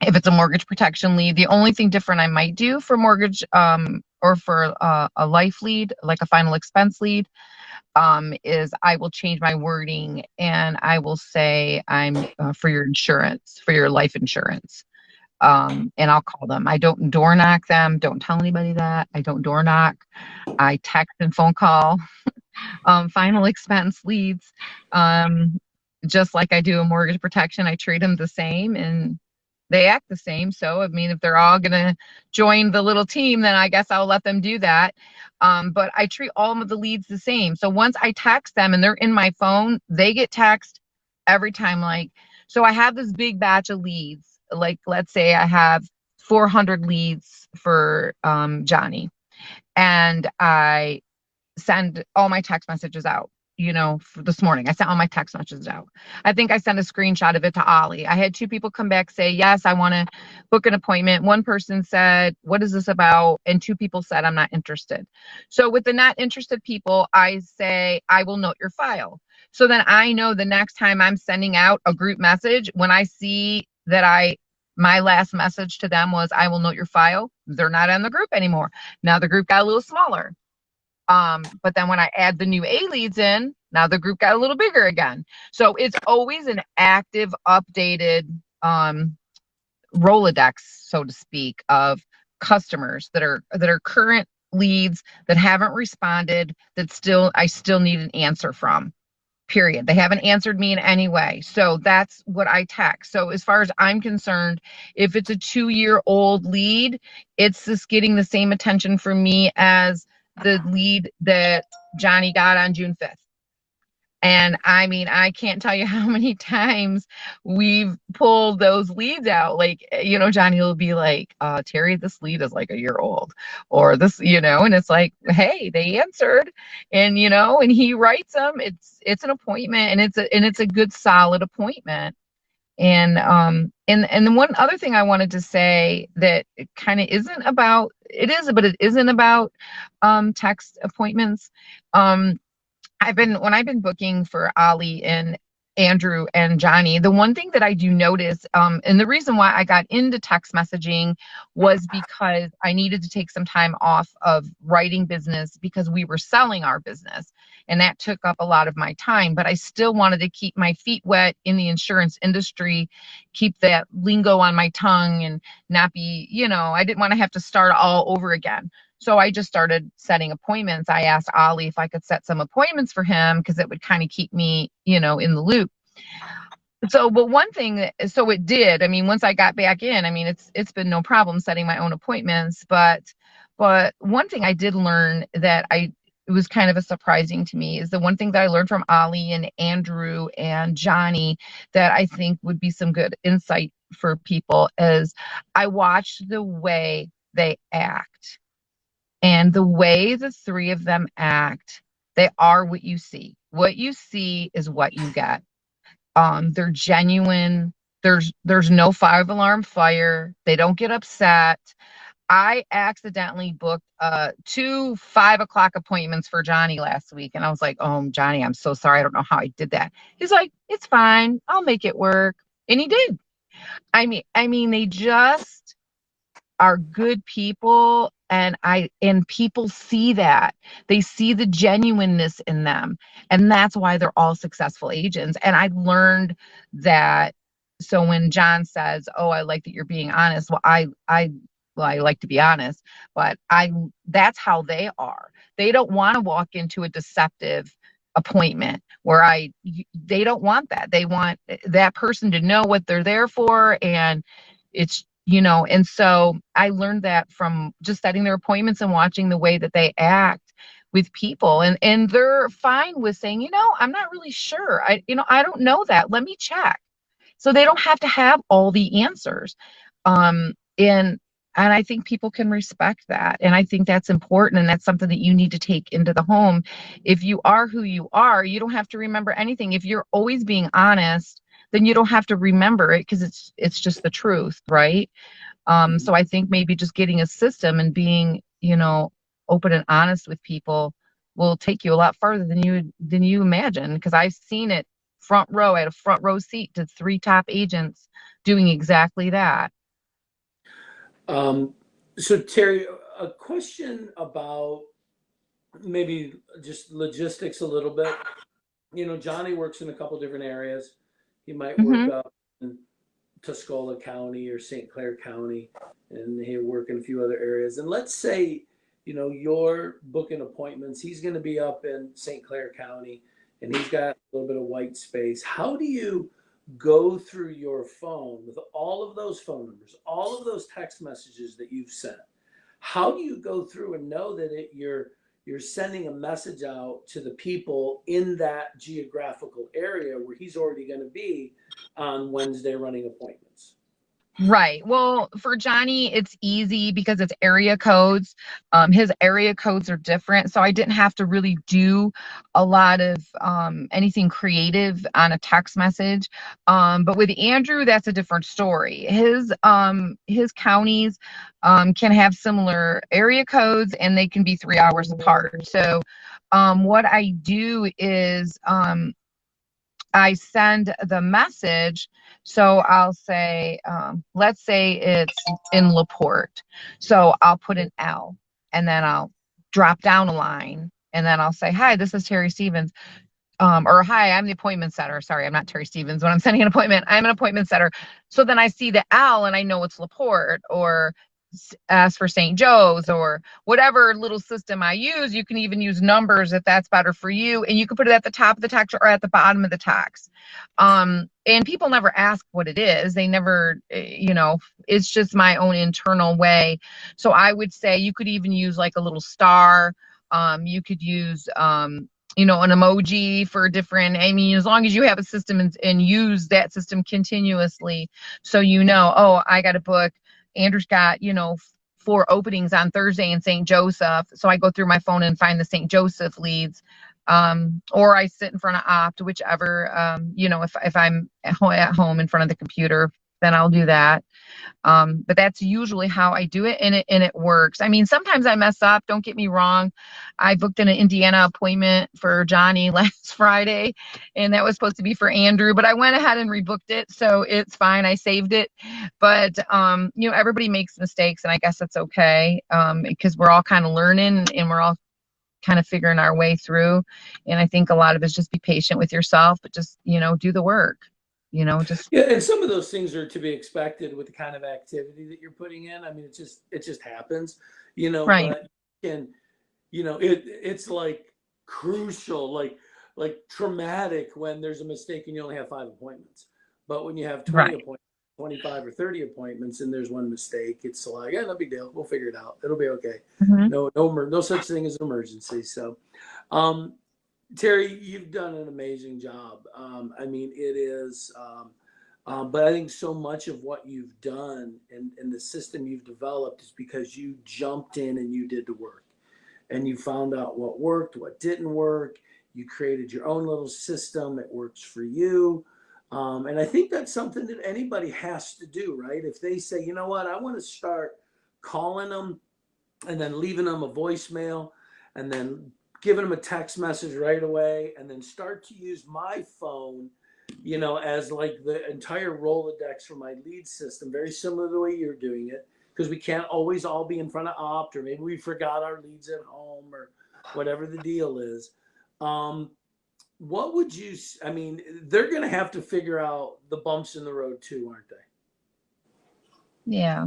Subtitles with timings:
[0.00, 3.44] if it's a mortgage protection lead, the only thing different I might do for mortgage
[3.52, 7.28] um, or for uh, a life lead, like a final expense lead,
[7.96, 12.86] um, is I will change my wording and I will say I'm uh, for your
[12.86, 14.82] insurance, for your life insurance
[15.42, 16.68] um, and I'll call them.
[16.68, 18.00] I don't door knock them.
[18.00, 19.08] Don't tell anybody that.
[19.14, 19.96] I don't door knock.
[20.58, 21.98] I text and phone call.
[22.86, 24.52] um, final expense leads,
[24.92, 25.58] um,
[26.06, 27.68] just like I do a mortgage protection.
[27.68, 29.20] I treat them the same and
[29.70, 30.52] they act the same.
[30.52, 31.96] So, I mean, if they're all going to
[32.32, 34.94] join the little team, then I guess I'll let them do that.
[35.40, 37.56] Um, but I treat all of the leads the same.
[37.56, 40.80] So once I text them and they're in my phone, they get text
[41.26, 41.80] every time.
[41.80, 42.10] Like,
[42.48, 45.84] so I have this big batch of leads like let's say I have
[46.18, 49.10] 400 leads for um, Johnny,
[49.76, 51.02] and I
[51.58, 53.30] send all my text messages out.
[53.58, 55.88] You know, this morning I sent all my text messages out.
[56.26, 58.06] I think I sent a screenshot of it to Ollie.
[58.08, 60.06] I had two people come back say, "Yes, I want to
[60.50, 64.34] book an appointment." One person said, "What is this about?" and two people said, "I'm
[64.36, 65.06] not interested."
[65.50, 69.20] So with the not interested people, I say, "I will note your file."
[69.52, 73.04] So then I know the next time I'm sending out a group message, when I
[73.04, 74.38] see that I
[74.78, 77.30] my last message to them was I will note your file.
[77.46, 78.72] They're not in the group anymore.
[79.04, 80.34] Now the group got a little smaller.
[81.08, 84.36] Um, but then when I add the new A leads in, now the group got
[84.36, 85.24] a little bigger again.
[85.52, 88.28] So it's always an active, updated
[88.62, 89.16] um,
[89.96, 92.00] Rolodex, so to speak, of
[92.40, 98.00] customers that are that are current leads that haven't responded that still I still need
[98.00, 98.84] an answer from
[99.48, 99.86] period.
[99.86, 101.40] They haven't answered me in any way.
[101.42, 103.12] So that's what I text.
[103.12, 104.60] So as far as I'm concerned,
[104.94, 107.00] if it's a two year old lead,
[107.36, 110.06] it's just getting the same attention from me as
[110.42, 111.64] the lead that
[111.98, 113.14] Johnny got on June 5th.
[114.20, 117.06] And I mean, I can't tell you how many times
[117.44, 119.56] we've pulled those leads out.
[119.56, 122.96] Like, you know, Johnny will be like, uh, Teri, this lead is like a year
[122.98, 123.32] old.
[123.70, 126.50] Or this, you know, and it's like, hey, they answered.
[126.92, 128.60] And, you know, and he writes them.
[128.60, 132.16] It's it's an appointment and it's a and it's a good solid appointment.
[132.78, 137.08] And um and and the one other thing I wanted to say that kind of
[137.08, 139.52] isn't about it is, but it isn't about
[140.02, 141.50] um text appointments.
[141.94, 142.38] Um
[143.00, 145.38] I've been when I've been booking for Ollie and
[145.78, 147.00] Andrew and Johnny.
[147.00, 150.20] The one thing that I do notice, um, and the reason why I got into
[150.20, 151.16] text messaging
[151.56, 156.18] was because I needed to take some time off of writing business because we were
[156.18, 157.32] selling our business.
[157.68, 160.56] And that took up a lot of my time, but I still wanted to keep
[160.58, 162.90] my feet wet in the insurance industry,
[163.34, 167.18] keep that lingo on my tongue and not be, you know, I didn't want to
[167.18, 168.70] have to start all over again.
[168.98, 170.90] So I just started setting appointments.
[170.90, 174.02] I asked Ollie if I could set some appointments for him because it would kind
[174.02, 175.70] of keep me, you know, in the loop.
[176.90, 178.82] So, but one thing, so it did.
[178.82, 181.66] I mean, once I got back in, I mean, it's it's been no problem setting
[181.66, 182.64] my own appointments.
[182.68, 183.02] But,
[183.56, 185.92] but one thing I did learn that I
[186.28, 188.68] it was kind of a surprising to me is the one thing that I learned
[188.68, 191.38] from Ollie and Andrew and Johnny
[191.72, 195.14] that I think would be some good insight for people is
[195.54, 198.38] I watched the way they act
[199.22, 201.82] and the way the three of them act,
[202.16, 203.36] they are what you see.
[203.52, 205.42] What you see is what you get.
[206.16, 207.72] Um, they're genuine.
[208.02, 210.34] There's there's no five alarm fire.
[210.46, 211.60] They don't get upset.
[212.30, 217.62] I accidentally booked uh two five o'clock appointments for Johnny last week, and I was
[217.62, 219.00] like, "Oh, Johnny, I'm so sorry.
[219.00, 221.40] I don't know how I did that." He's like, "It's fine.
[221.48, 222.36] I'll make it work,"
[222.68, 223.18] and he did.
[223.94, 225.76] I mean, I mean, they just
[226.60, 230.54] are good people and i and people see that.
[230.88, 232.98] They see the genuineness in them
[233.30, 235.38] and that's why they're all successful agents.
[235.42, 236.36] And i learned
[236.74, 237.34] that
[237.80, 241.30] so when john says oh i like that you're being honest well i i
[241.76, 242.82] well i like to be honest
[243.14, 243.72] but i
[244.08, 245.30] that's how they are.
[245.58, 247.74] They don't want to walk into a deceptive
[248.16, 249.52] appointment where i
[250.06, 250.90] they don't want that.
[250.92, 254.24] They want eh, that person to know what they're there for and
[254.74, 259.30] it's you know and so i learned that from just setting their appointments and watching
[259.30, 260.54] the way that they act
[260.94, 264.82] with people and and they're fine with saying you know i'm not really sure.
[264.84, 266.10] I you know i don't know that.
[266.10, 266.80] Let me check.
[267.38, 269.56] So they don't have to have all the answers
[270.06, 271.18] um and
[271.56, 275.08] and i think people can respect that and i think that's important and that's something
[275.10, 276.64] that you need to take into the home.
[277.04, 279.74] If you are who you are you don't have to remember anything.
[279.74, 281.42] If you're always being honest
[281.72, 285.10] then you don't have to remember it because it's it's just the truth right
[285.68, 289.12] um so i think maybe just getting a system and being you know
[289.50, 290.94] open and honest with people
[291.36, 294.86] will take you a lot farther than you than you imagine because i've seen it
[295.20, 298.08] front row I had a front row seat to three top agents
[298.44, 299.72] doing exactly that
[301.28, 301.74] Um,
[302.18, 302.86] so Teri,
[303.20, 304.82] a question about
[305.82, 308.16] maybe just logistics a little bit.
[308.94, 310.92] You know, Johnny works in a couple different areas.
[311.48, 312.10] He might work Mhm.
[312.10, 312.78] up in
[313.40, 314.90] Tuscola County or St.
[314.90, 315.70] Clair County,
[316.10, 317.78] and he'll work in a few other areas.
[317.78, 318.66] And let's say,
[319.06, 321.00] you know, you're booking appointments.
[321.00, 322.44] He's going to be up in St.
[322.44, 323.22] Clair County,
[323.62, 325.42] and he's got a little bit of white space.
[325.42, 326.30] How do you
[326.76, 331.56] go through your phone with all of those phone numbers, all of those text messages
[331.56, 332.20] that you've sent?
[332.80, 335.12] How do you go through and know that it, you're
[335.48, 340.86] you're sending a message out to the people in that geographical area where he's already
[340.86, 341.54] going to be
[341.96, 343.76] on Wednesday running appointments?
[344.40, 344.86] Right.
[344.86, 348.36] Well, for Johnny, it's easy because it's area codes.
[348.72, 352.12] Um, his area codes are different, so I didn't have to really do
[352.54, 356.28] a lot of um, anything creative on a text message.
[356.68, 359.06] Um, but with Andrew, that's a different story.
[359.08, 361.18] His um, his counties
[361.64, 365.66] um, can have similar area codes, and they can be three hours apart.
[365.66, 366.02] So,
[366.52, 368.58] um, what I do is
[370.14, 372.08] I send the message.
[372.44, 375.34] So I'll say, um, let's say it's
[375.72, 376.62] in Laporte.
[376.98, 378.36] So I'll put an L
[378.72, 379.30] and then I'll
[379.72, 382.92] drop down a line and then I'll say, hi, this is Teri Stevens.
[383.60, 385.20] Um, or hi, I'm the appointment setter.
[385.20, 386.22] Sorry, I'm not Teri Stevens.
[386.22, 387.90] When I'm sending an appointment, I'm an appointment setter.
[388.28, 391.14] So then I see the L and I know it's Laporte or
[391.88, 392.58] ask for St.
[392.58, 395.34] Joe's or whatever little system I use.
[395.34, 397.64] You can even use numbers if that's better for you.
[397.64, 399.64] And you can put it at the top of the text or at the bottom
[399.64, 400.30] of the text.
[400.78, 403.14] Um, and people never ask what it is.
[403.14, 406.78] They never, eh, you know, it's just my own internal way.
[407.16, 409.94] So I would say you could even use like a little star.
[410.30, 414.16] Um, you could use, um, you know, an emoji for different.
[414.16, 418.08] I mean, as long as you have a system and, and use that system continuously,
[418.42, 420.12] so you know, oh, I got a book.
[420.58, 421.56] Andrew's got, you know,
[421.98, 423.66] four openings on Thursday in St.
[423.66, 424.26] Joseph.
[424.34, 425.90] So I go through my phone and find the St.
[425.90, 426.82] Joseph leads.
[427.28, 431.30] Um, or I sit in front of Opt, whichever, um, you know, if, if I'm
[431.44, 434.24] at home in front of the computer then I'll do that.
[434.84, 437.80] Um, but that's usually how I do it and it and it works.
[437.80, 439.92] I mean, sometimes I mess up, don't get me wrong.
[440.38, 443.94] I booked an Indiana appointment for Johnny last Friday
[444.36, 447.10] and that was supposed to be for Andrew, but I went ahead and rebooked it,
[447.12, 448.06] so it's fine.
[448.06, 448.70] I saved it.
[449.20, 452.62] But um, you know, everybody makes mistakes and I guess that's okay.
[452.70, 454.96] Um, because we're all kind of learning and we're all
[455.64, 457.02] kind of figuring our way through.
[457.46, 459.98] And I think a lot of it is just be patient with yourself, but just,
[460.04, 460.98] you know, do the work.
[461.50, 464.32] You know, just Yeah, and some of those things are to be expected with the
[464.32, 466.04] kind of activity that you're putting in.
[466.04, 467.58] I mean, it just it just happens,
[467.96, 468.26] you know.
[468.26, 468.54] Right.
[469.02, 469.28] And
[469.90, 471.32] you know, it it's like
[471.66, 472.78] crucial, like
[473.16, 476.46] like traumatic when there's a mistake and you only have five appointments.
[476.86, 477.74] But when you have 20 Right.
[477.74, 478.04] appointments,
[478.36, 481.90] 25 or 30 appointments and there's one mistake, it's like, yeah, no big deal.
[481.92, 482.58] We'll figure it out.
[482.62, 483.22] It'll be okay.
[483.40, 483.68] Mhm.
[483.70, 485.62] No, no, no such thing as an emergency.
[485.62, 485.98] So,
[486.50, 486.94] um,
[487.54, 489.66] Teri, you've done an amazing job.
[489.74, 491.70] Um, I mean, it is, um,
[492.26, 496.04] um, but I think so much of what you've done and, and the system you've
[496.04, 499.04] developed is because you jumped in and you did the work
[499.70, 502.18] and you found out what worked, what didn't work.
[502.52, 505.64] You created your own little system that works for you.
[506.12, 509.24] Um, and I think that's something that anybody has to do, right?
[509.24, 511.12] If they say, you know what, I want to start
[511.62, 512.40] calling them
[513.06, 514.72] and then leaving them a voicemail
[515.14, 519.44] and then giving them a text message right away and then start to use my
[519.60, 520.10] phone
[520.62, 524.80] you know as like the entire rolodex for my lead system very similar to the
[524.80, 528.02] way you're doing it because we can't always all be in front of opt or
[528.02, 530.10] maybe we forgot our leads at home or
[530.54, 531.72] whatever the deal is
[532.20, 532.70] um
[533.38, 537.24] what would you i mean they're going to have to figure out the bumps in
[537.24, 538.16] the road too aren't they
[539.88, 540.26] Yeah.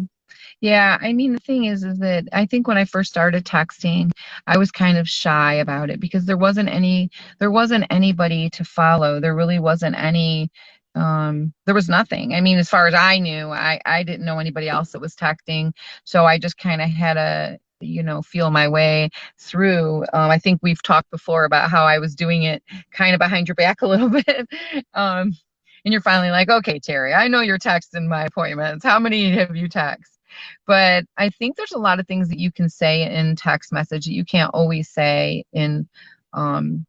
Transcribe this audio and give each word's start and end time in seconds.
Yeah, 0.61 0.97
I 1.01 1.13
mean 1.13 1.33
the 1.33 1.39
thing 1.39 1.65
is 1.65 1.83
is 1.83 1.97
that 1.99 2.25
I 2.33 2.45
think 2.45 2.67
when 2.67 2.77
I 2.77 2.85
first 2.85 3.09
started 3.11 3.45
texting, 3.45 4.11
I 4.47 4.57
was 4.57 4.71
kind 4.71 4.97
of 4.97 5.09
shy 5.09 5.55
about 5.55 5.89
it 5.89 5.99
because 5.99 6.25
there 6.25 6.37
wasn't 6.37 6.69
any 6.69 7.09
there 7.39 7.51
wasn't 7.51 7.85
anybody 7.89 8.49
to 8.51 8.63
follow. 8.63 9.19
There 9.19 9.35
really 9.35 9.59
wasn't 9.59 9.95
any 9.97 10.49
um 10.95 11.53
there 11.65 11.75
was 11.75 11.89
nothing. 11.89 12.33
I 12.33 12.41
mean, 12.41 12.57
as 12.57 12.69
far 12.69 12.87
as 12.87 12.93
I 12.93 13.19
knew, 13.19 13.49
I 13.49 13.79
I 13.85 14.03
didn't 14.03 14.25
know 14.25 14.39
anybody 14.39 14.69
else 14.69 14.91
that 14.91 14.99
was 15.01 15.15
texting, 15.15 15.73
so 16.03 16.25
I 16.25 16.37
just 16.37 16.57
kind 16.57 16.81
of 16.81 16.89
had 16.89 17.13
to 17.15 17.59
you 17.81 18.03
know 18.03 18.21
feel 18.21 18.51
my 18.51 18.67
way 18.67 19.09
through. 19.39 20.03
Um, 20.13 20.29
i 20.31 20.37
think 20.37 20.59
we've 20.61 20.83
talked 20.83 21.09
before 21.11 21.45
about 21.45 21.69
how 21.71 21.83
i 21.85 21.97
was 21.99 22.15
doing 22.15 22.43
it 22.43 22.63
kind 22.91 23.13
of 23.15 23.19
behind 23.19 23.47
your 23.47 23.55
back 23.55 23.81
a 23.81 23.87
little 23.87 24.09
bit. 24.25 24.47
Um, 24.93 25.33
and 25.83 25.91
you're 25.91 26.01
finally 26.01 26.29
like 26.31 26.49
okay 26.49 26.79
teri 26.79 27.15
i 27.15 27.27
know 27.27 27.41
you're 27.41 27.57
texting 27.59 28.07
my 28.07 28.25
appointments. 28.25 28.85
How 28.85 28.99
many 28.99 29.31
have 29.31 29.55
you 29.55 29.67
text 29.67 30.19
but 30.67 31.05
i 31.17 31.29
think 31.29 31.55
there's 31.55 31.71
a 31.71 31.79
lot 31.79 31.99
of 31.99 32.07
things 32.07 32.29
that 32.29 32.39
you 32.39 32.51
can 32.51 32.69
say 32.69 33.03
in 33.03 33.35
text 33.35 33.71
message 33.71 34.05
that 34.05 34.13
you 34.13 34.25
can't 34.25 34.51
always 34.53 34.89
say 34.89 35.43
in 35.53 35.87
um, 36.33 36.85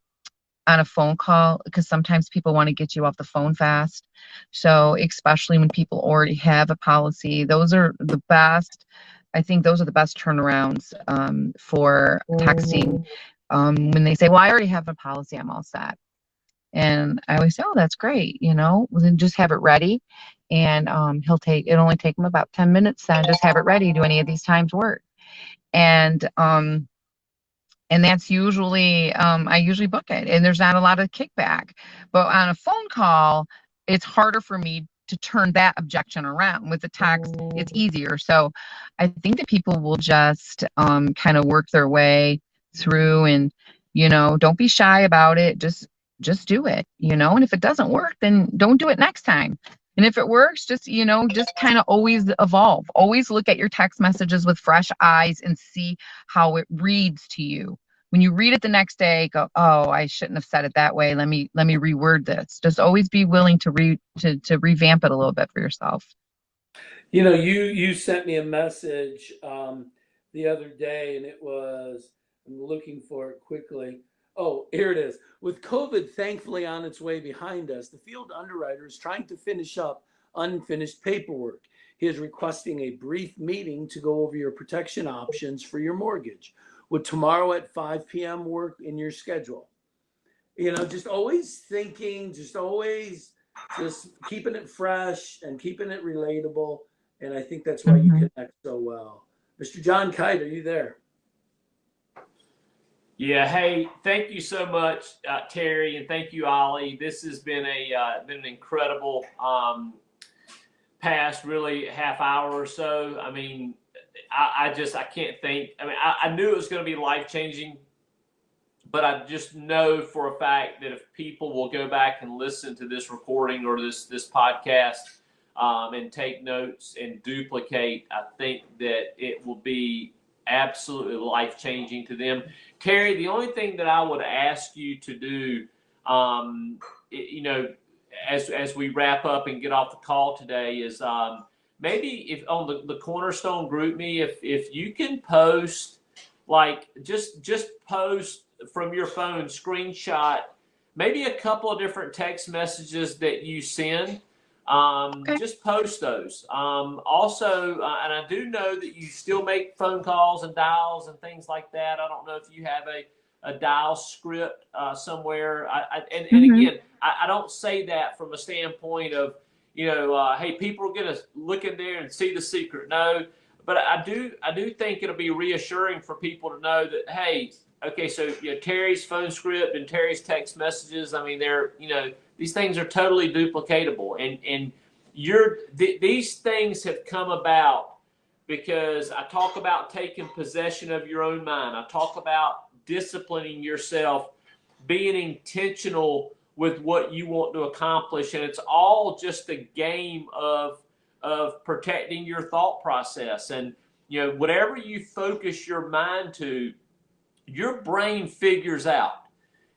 on 0.67 0.79
a 0.79 0.85
phone 0.85 1.17
call 1.17 1.61
because 1.65 1.87
sometimes 1.87 2.29
people 2.29 2.53
want 2.53 2.67
to 2.67 2.73
get 2.73 2.95
you 2.95 3.05
off 3.05 3.17
the 3.17 3.23
phone 3.23 3.53
fast. 3.53 4.07
So 4.51 4.95
especially 4.97 5.57
when 5.57 5.69
people 5.69 5.99
already 5.99 6.35
have 6.35 6.69
a 6.69 6.75
policy 6.77 7.43
those 7.43 7.73
are 7.73 7.93
the 7.99 8.21
best 8.29 8.85
i 9.33 9.41
think 9.41 9.63
those 9.63 9.81
are 9.81 9.85
the 9.85 9.91
best 9.91 10.17
turnarounds 10.17 10.93
um, 11.07 11.53
for 11.57 12.21
texting. 12.33 13.05
Um, 13.49 13.91
when 13.91 14.03
they 14.03 14.15
say 14.15 14.29
well 14.29 14.39
i 14.39 14.49
already 14.49 14.67
have 14.67 14.87
a 14.87 14.95
policy 14.95 15.37
i'm 15.37 15.49
all 15.49 15.63
set 15.63 15.97
and 16.73 17.21
I 17.27 17.37
always 17.37 17.55
say, 17.55 17.63
"Oh, 17.65 17.73
that's 17.75 17.95
great," 17.95 18.41
you 18.41 18.53
know. 18.53 18.87
Well, 18.89 19.03
then 19.03 19.17
just 19.17 19.37
have 19.37 19.51
it 19.51 19.55
ready, 19.61 20.01
and 20.51 20.89
um, 20.89 21.21
he'll 21.21 21.37
take. 21.37 21.67
It 21.67 21.73
only 21.75 21.95
take 21.97 22.17
him 22.17 22.25
about 22.25 22.51
ten 22.53 22.71
minutes. 22.71 23.05
Then 23.05 23.23
just 23.25 23.43
have 23.43 23.57
it 23.57 23.61
ready. 23.65 23.93
Do 23.93 24.03
any 24.03 24.19
of 24.19 24.27
these 24.27 24.43
times 24.43 24.73
work? 24.73 25.01
And 25.73 26.27
um, 26.37 26.87
and 27.89 28.03
that's 28.03 28.29
usually 28.29 29.13
um, 29.13 29.47
I 29.47 29.57
usually 29.57 29.87
book 29.87 30.09
it, 30.09 30.27
and 30.27 30.43
there's 30.43 30.59
not 30.59 30.75
a 30.75 30.81
lot 30.81 30.99
of 30.99 31.11
kickback. 31.11 31.71
But 32.11 32.27
on 32.27 32.49
a 32.49 32.55
phone 32.55 32.89
call, 32.89 33.45
it's 33.87 34.05
harder 34.05 34.41
for 34.41 34.57
me 34.57 34.87
to 35.07 35.17
turn 35.17 35.51
that 35.53 35.75
objection 35.77 36.25
around. 36.25 36.69
With 36.69 36.81
the 36.81 36.89
text, 36.89 37.35
it's 37.55 37.71
easier. 37.75 38.17
So 38.17 38.51
I 38.99 39.07
think 39.07 39.37
that 39.37 39.47
people 39.47 39.79
will 39.79 39.97
just 39.97 40.63
um, 40.77 41.13
kind 41.13 41.37
of 41.37 41.45
work 41.45 41.67
their 41.71 41.87
way 41.87 42.41
through, 42.75 43.25
and 43.25 43.51
you 43.93 44.09
know, 44.09 44.37
don't 44.37 44.57
be 44.57 44.67
shy 44.67 45.01
about 45.01 45.37
it. 45.37 45.59
Just 45.59 45.87
just 46.21 46.47
do 46.47 46.65
it, 46.65 46.85
you 46.99 47.15
know. 47.15 47.35
And 47.35 47.43
if 47.43 47.53
it 47.53 47.59
doesn't 47.59 47.89
work, 47.89 48.15
then 48.21 48.49
don't 48.55 48.77
do 48.77 48.89
it 48.89 48.99
next 48.99 49.23
time. 49.23 49.57
And 49.97 50.05
if 50.05 50.17
it 50.17 50.27
works, 50.27 50.65
just, 50.65 50.87
you 50.87 51.05
know, 51.05 51.27
just 51.27 51.53
kind 51.59 51.77
of 51.77 51.83
always 51.87 52.25
evolve. 52.39 52.85
Always 52.95 53.29
look 53.29 53.47
at 53.47 53.57
your 53.57 53.69
text 53.69 53.99
messages 53.99 54.45
with 54.45 54.57
fresh 54.57 54.89
eyes 54.99 55.39
and 55.41 55.57
see 55.57 55.97
how 56.27 56.55
it 56.55 56.67
reads 56.69 57.27
to 57.29 57.43
you. 57.43 57.77
When 58.09 58.21
you 58.21 58.31
read 58.31 58.53
it 58.53 58.61
the 58.61 58.69
next 58.69 58.99
day, 58.99 59.29
go, 59.29 59.49
"Oh, 59.55 59.89
I 59.89 60.05
shouldn't 60.05 60.37
have 60.37 60.45
said 60.45 60.65
it 60.65 60.73
that 60.75 60.95
way. 60.95 61.15
Let 61.15 61.27
me 61.27 61.49
let 61.55 61.65
me 61.65 61.77
reword 61.77 62.25
this." 62.25 62.59
Just 62.61 62.79
always 62.79 63.09
be 63.09 63.25
willing 63.25 63.57
to 63.59 63.71
re 63.71 63.99
to 64.19 64.37
to 64.41 64.59
revamp 64.59 65.03
it 65.03 65.11
a 65.11 65.17
little 65.17 65.31
bit 65.33 65.49
for 65.51 65.61
yourself. 65.61 66.05
You 67.11 67.23
know, 67.23 67.33
you 67.33 67.63
you 67.63 67.93
sent 67.95 68.27
me 68.27 68.35
a 68.35 68.43
message 68.43 69.33
um, 69.41 69.91
the 70.31 70.47
other 70.47 70.69
day, 70.69 71.17
and 71.17 71.25
it 71.25 71.39
was 71.41 72.11
I'm 72.47 72.61
looking 72.61 73.01
for 73.01 73.31
it 73.31 73.39
quickly. 73.39 74.01
Oh, 74.35 74.67
here 74.71 74.91
it 74.91 74.97
is. 74.97 75.17
With 75.41 75.61
COVID 75.61 76.11
thankfully 76.11 76.65
on 76.65 76.85
its 76.85 76.99
way 76.99 77.19
behind 77.19 77.69
us, 77.69 77.89
the 77.89 77.99
field 77.99 78.31
underwriter 78.35 78.85
is 78.85 78.97
trying 78.97 79.27
to 79.27 79.37
finish 79.37 79.77
up 79.77 80.03
unfinished 80.35 81.03
paperwork. 81.03 81.61
He 81.97 82.07
is 82.07 82.17
requesting 82.17 82.79
a 82.81 82.91
brief 82.91 83.37
meeting 83.37 83.87
to 83.89 83.99
go 83.99 84.25
over 84.25 84.35
your 84.35 84.51
protection 84.51 85.07
options 85.07 85.63
for 85.63 85.79
your 85.79 85.93
mortgage. 85.93 86.55
Would 86.89 87.05
tomorrow 87.05 87.53
at 87.53 87.73
5 87.73 88.07
p.m. 88.07 88.45
work 88.45 88.77
in 88.81 88.97
your 88.97 89.11
schedule? 89.11 89.69
You 90.55 90.71
know, 90.71 90.85
just 90.85 91.07
always 91.07 91.59
thinking, 91.59 92.33
just 92.33 92.55
always 92.55 93.31
just 93.77 94.09
keeping 94.27 94.55
it 94.55 94.69
fresh 94.69 95.39
and 95.43 95.59
keeping 95.59 95.91
it 95.91 96.03
relatable. 96.03 96.79
And 97.21 97.33
I 97.33 97.41
think 97.41 97.63
that's 97.63 97.85
why 97.85 97.97
you 97.97 98.11
Mhm. 98.11 98.31
connect 98.33 98.53
so 98.63 98.77
well. 98.77 99.27
Mr. 99.61 99.81
John 99.81 100.11
Kite, 100.11 100.41
are 100.41 100.47
you 100.47 100.63
there? 100.63 100.97
Yeah. 103.17 103.47
Hey, 103.47 103.87
thank 104.03 104.31
you 104.31 104.41
so 104.41 104.65
much, 104.65 105.05
uh, 105.29 105.41
Teri, 105.51 105.97
and 105.97 106.07
thank 106.07 106.33
you, 106.33 106.47
Ollie. 106.47 106.97
This 106.99 107.21
has 107.23 107.39
been 107.39 107.63
a 107.65 107.93
uh, 107.93 108.25
been 108.25 108.39
an 108.39 108.45
incredible 108.45 109.23
um, 109.39 109.93
past, 110.99 111.45
really 111.45 111.85
half 111.85 112.19
hour 112.21 112.51
or 112.51 112.65
so. 112.65 113.19
I 113.21 113.29
mean, 113.29 113.75
I, 114.31 114.65
I 114.65 114.73
just 114.73 114.95
I 114.95 115.03
can't 115.03 115.39
think. 115.41 115.71
I 115.79 115.85
mean, 115.85 115.95
I, 116.03 116.15
I 116.23 116.35
knew 116.35 116.49
it 116.49 116.55
was 116.55 116.67
going 116.67 116.83
to 116.83 116.89
be 116.89 116.95
life 116.95 117.27
changing, 117.27 117.77
but 118.89 119.05
I 119.05 119.23
just 119.25 119.53
know 119.53 120.01
for 120.01 120.35
a 120.35 120.39
fact 120.39 120.81
that 120.81 120.91
if 120.91 121.13
people 121.13 121.53
will 121.53 121.69
go 121.69 121.87
back 121.87 122.23
and 122.23 122.35
listen 122.35 122.75
to 122.77 122.87
this 122.87 123.11
recording 123.11 123.63
or 123.63 123.79
this 123.79 124.05
this 124.05 124.27
podcast 124.27 125.19
um, 125.55 125.93
and 125.93 126.11
take 126.11 126.43
notes 126.43 126.95
and 126.99 127.21
duplicate, 127.21 128.07
I 128.09 128.23
think 128.39 128.63
that 128.79 129.13
it 129.19 129.45
will 129.45 129.57
be 129.57 130.13
absolutely 130.47 131.15
life 131.15 131.57
changing 131.57 132.05
to 132.07 132.15
them. 132.15 132.43
Teri, 132.83 133.17
the 133.17 133.27
only 133.27 133.47
thing 133.47 133.77
that 133.77 133.87
I 133.87 134.01
would 134.01 134.21
ask 134.21 134.75
you 134.75 134.97
to 134.97 135.17
do, 135.17 135.67
um, 136.05 136.79
you 137.09 137.41
know, 137.41 137.73
as 138.27 138.49
as 138.49 138.75
we 138.75 138.89
wrap 138.89 139.25
up 139.25 139.47
and 139.47 139.61
get 139.61 139.71
off 139.71 139.91
the 139.91 139.97
call 139.97 140.35
today, 140.35 140.77
is 140.77 141.01
um, 141.01 141.45
maybe 141.79 142.31
if 142.31 142.43
on 142.49 142.67
the, 142.67 142.81
the 142.85 142.99
Cornerstone 142.99 143.69
GroupMe, 143.69 144.21
if 144.21 144.39
if 144.43 144.75
you 144.75 144.93
can 144.93 145.21
post 145.21 145.99
like 146.47 146.89
just 147.03 147.41
just 147.41 147.67
post 147.87 148.43
from 148.73 148.93
your 148.93 149.07
phone 149.07 149.45
screenshot 149.45 150.41
maybe 150.95 151.23
a 151.23 151.39
couple 151.39 151.71
of 151.71 151.79
different 151.79 152.13
text 152.13 152.49
messages 152.49 153.17
that 153.17 153.43
you 153.43 153.61
send 153.61 154.21
Um, 154.67 155.21
Okay. 155.21 155.37
Just 155.37 155.61
post 155.61 155.99
those. 156.01 156.45
Um, 156.49 157.01
also, 157.05 157.79
uh, 157.81 157.99
and 158.03 158.13
I 158.13 158.25
do 158.29 158.45
know 158.45 158.79
that 158.79 158.95
you 158.95 159.07
still 159.07 159.43
make 159.43 159.75
phone 159.77 160.03
calls 160.03 160.43
and 160.43 160.55
dials 160.55 161.07
and 161.07 161.19
things 161.19 161.49
like 161.49 161.71
that. 161.73 161.99
I 161.99 162.07
don't 162.07 162.25
know 162.25 162.35
if 162.37 162.47
you 162.51 162.63
have 162.65 162.83
a, 162.87 163.05
a 163.43 163.57
dial 163.59 163.95
script 163.95 164.65
uh, 164.73 164.95
somewhere. 164.95 165.67
I, 165.69 165.79
I, 165.91 165.97
and, 166.11 166.27
and 166.27 166.43
Mhm. 166.45 166.59
again, 166.59 166.79
I, 167.01 167.23
I 167.23 167.27
don't 167.27 167.51
say 167.51 167.85
that 167.87 168.17
from 168.17 168.33
a 168.33 168.37
standpoint 168.37 169.13
of, 169.13 169.35
you 169.73 169.87
know, 169.87 170.13
uh, 170.13 170.37
hey, 170.37 170.53
people 170.53 170.89
are 170.89 170.93
going 170.93 171.13
to 171.13 171.21
look 171.35 171.65
in 171.65 171.75
there 171.77 171.99
and 171.99 172.11
see 172.11 172.33
the 172.33 172.41
secret. 172.41 172.87
No, 172.89 173.25
but 173.65 173.77
I 173.77 174.01
do, 174.03 174.31
I 174.43 174.53
do 174.53 174.69
think 174.69 175.03
it'll 175.03 175.15
be 175.15 175.29
reassuring 175.29 175.99
for 176.01 176.15
people 176.15 176.49
to 176.51 176.59
know 176.59 176.85
that, 176.85 177.09
hey, 177.09 177.51
okay, 177.85 178.07
so 178.07 178.33
you 178.41 178.53
know, 178.53 178.59
Teri's 178.59 179.03
phone 179.03 179.31
script 179.31 179.75
and 179.75 179.87
Teri's 179.87 180.21
text 180.21 180.57
messages. 180.57 181.13
I 181.13 181.23
mean, 181.23 181.39
they're, 181.39 181.73
you 181.79 181.89
know, 181.89 182.11
these 182.37 182.53
things 182.53 182.77
are 182.77 182.85
totally 182.85 183.31
duplicatable, 183.31 184.15
and 184.19 184.39
and 184.47 184.71
you're 185.13 185.57
th- 185.77 186.01
these 186.01 186.35
things 186.35 186.83
have 186.83 187.05
come 187.05 187.31
about 187.31 187.95
because 188.47 189.11
I 189.11 189.23
talk 189.23 189.55
about 189.55 189.89
taking 189.89 190.27
possession 190.29 190.91
of 190.91 191.07
your 191.07 191.23
own 191.23 191.43
mind. 191.43 191.75
I 191.75 191.85
talk 191.89 192.17
about 192.17 192.65
disciplining 192.85 193.63
yourself, 193.63 194.31
being 194.87 195.15
intentional 195.15 196.31
with 196.55 196.79
what 196.81 197.13
you 197.13 197.27
want 197.27 197.53
to 197.53 197.63
accomplish, 197.63 198.33
and 198.33 198.43
it's 198.43 198.59
all 198.59 199.17
just 199.17 199.49
a 199.49 199.67
game 199.75 200.27
of 200.33 200.79
of 201.21 201.63
protecting 201.63 202.25
your 202.25 202.49
thought 202.49 202.81
process 202.81 203.49
and 203.49 203.73
you 204.09 204.19
know 204.19 204.31
whatever 204.31 204.75
you 204.75 204.99
focus 205.03 205.65
your 205.65 205.87
mind 205.87 206.33
to 206.33 206.73
your 207.45 207.81
brain 207.81 208.27
figures 208.27 208.87
out 208.87 209.23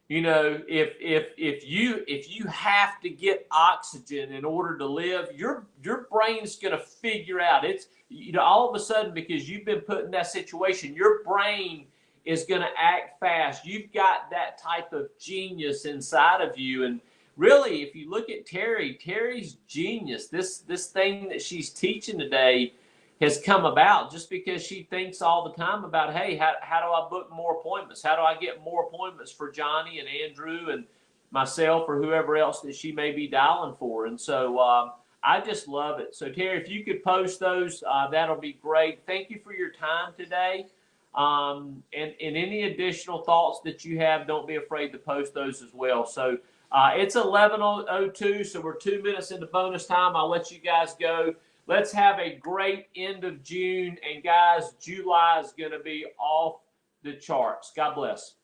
you 0.09 0.23
know 0.23 0.61
if 0.69 0.95
if 1.01 1.29
if 1.37 1.69
you 1.69 2.05
if 2.07 2.31
you 2.31 2.45
have 2.47 3.01
to 3.01 3.11
get 3.11 3.47
oxygen 3.51 4.33
in 4.33 4.45
order 4.45 4.79
to 4.79 4.87
live 4.87 5.29
your 5.35 5.67
your 5.83 6.07
brain's 6.11 6.57
going 6.57 6.73
to 6.73 6.79
figure 6.79 7.41
out. 7.41 7.65
It's 7.65 7.87
you 8.09 8.33
know 8.33 8.43
all 8.43 8.69
of 8.69 8.75
a 8.77 8.81
sudden 8.81 9.13
because 9.13 9.49
you've 9.49 9.65
been 9.65 9.81
put 9.81 10.05
in 10.05 10.11
that 10.13 10.29
situation 10.29 10.95
your 10.95 11.25
brain 11.25 11.87
is 12.25 12.45
going 12.45 12.61
to 12.61 12.71
act 12.77 13.21
fast. 13.21 13.65
You've 13.65 13.93
got 13.93 14.31
that 14.31 14.59
type 14.59 14.93
of 14.93 15.09
genius 15.21 15.85
inside 15.85 16.41
of 16.41 16.59
you. 16.59 16.85
And 16.85 17.01
really 17.37 17.83
if 17.83 17.95
you 17.95 18.11
look 18.11 18.31
at 18.31 18.47
teri 18.47 19.01
teri's 19.01 19.57
genius. 19.67 20.29
This 20.29 20.59
this 20.59 20.87
thing 20.87 21.29
that 21.31 21.43
she's 21.43 21.71
teaching 21.71 22.19
today 22.19 22.75
has 23.21 23.41
come 23.41 23.65
about 23.65 24.13
just 24.13 24.29
because 24.29 24.63
she 24.63 24.83
thinks 24.83 25.23
all 25.23 25.49
the 25.49 25.55
time 25.55 25.85
about, 25.85 26.15
hey, 26.15 26.37
how, 26.37 26.53
how 26.61 26.81
do 26.81 26.87
I 26.89 27.09
book 27.09 27.31
more 27.33 27.59
appointments? 27.59 28.03
How 28.03 28.15
do 28.15 28.23
I 28.23 28.37
get 28.37 28.63
more 28.63 28.85
appointments 28.85 29.33
for 29.33 29.51
Johnny 29.51 30.01
and 30.01 30.09
Andrew 30.09 30.71
and 30.71 30.85
myself 31.31 31.89
or 31.89 31.97
whoever 31.97 32.37
else 32.37 32.61
that 32.61 32.75
she 32.75 32.93
may 32.93 33.13
be 33.13 33.27
dialing 33.27 33.75
for? 33.79 34.07
And 34.07 34.21
so 34.21 34.59
um, 34.59 34.93
I 35.23 35.41
just 35.41 35.67
love 35.67 35.99
it. 35.99 36.15
So, 36.15 36.29
Teri, 36.29 36.61
if 36.61 36.69
you 36.69 36.85
could 36.85 37.03
post 37.03 37.41
those, 37.41 37.83
uh, 37.89 38.09
that'll 38.11 38.41
be 38.41 38.53
great. 38.53 39.01
Thank 39.07 39.31
you 39.31 39.41
for 39.43 39.55
your 39.55 39.73
time 39.73 40.13
today. 40.17 40.67
Um, 41.15 41.83
and, 41.95 42.13
and 42.23 42.37
any 42.37 42.65
additional 42.65 43.23
thoughts 43.23 43.61
that 43.65 43.83
you 43.83 43.99
have, 43.99 44.27
don't 44.27 44.47
be 44.47 44.57
afraid 44.57 44.93
to 44.93 44.99
post 44.99 45.33
those 45.33 45.63
as 45.63 45.73
well. 45.73 46.07
So, 46.07 46.37
uh, 46.71 46.91
it's 46.95 47.17
11.02, 47.17 48.45
so 48.45 48.61
we're 48.61 48.77
two 48.77 49.01
minutes 49.03 49.31
into 49.31 49.47
bonus 49.47 49.87
time. 49.87 50.17
I'll 50.17 50.29
let 50.29 50.51
you 50.51 50.59
guys 50.59 50.95
go. 51.01 51.35
Let's 51.69 51.91
have 51.93 52.21
a 52.21 52.37
great 52.37 52.87
end 52.95 53.25
of 53.25 53.43
June. 53.43 53.99
And 54.09 54.23
guys, 54.23 54.75
July 54.81 55.41
is 55.41 55.53
going 55.59 55.73
to 55.73 55.81
be 55.81 56.07
off 56.19 56.61
the 57.03 57.15
charts. 57.15 57.73
God 57.75 57.95
bless. 57.95 58.35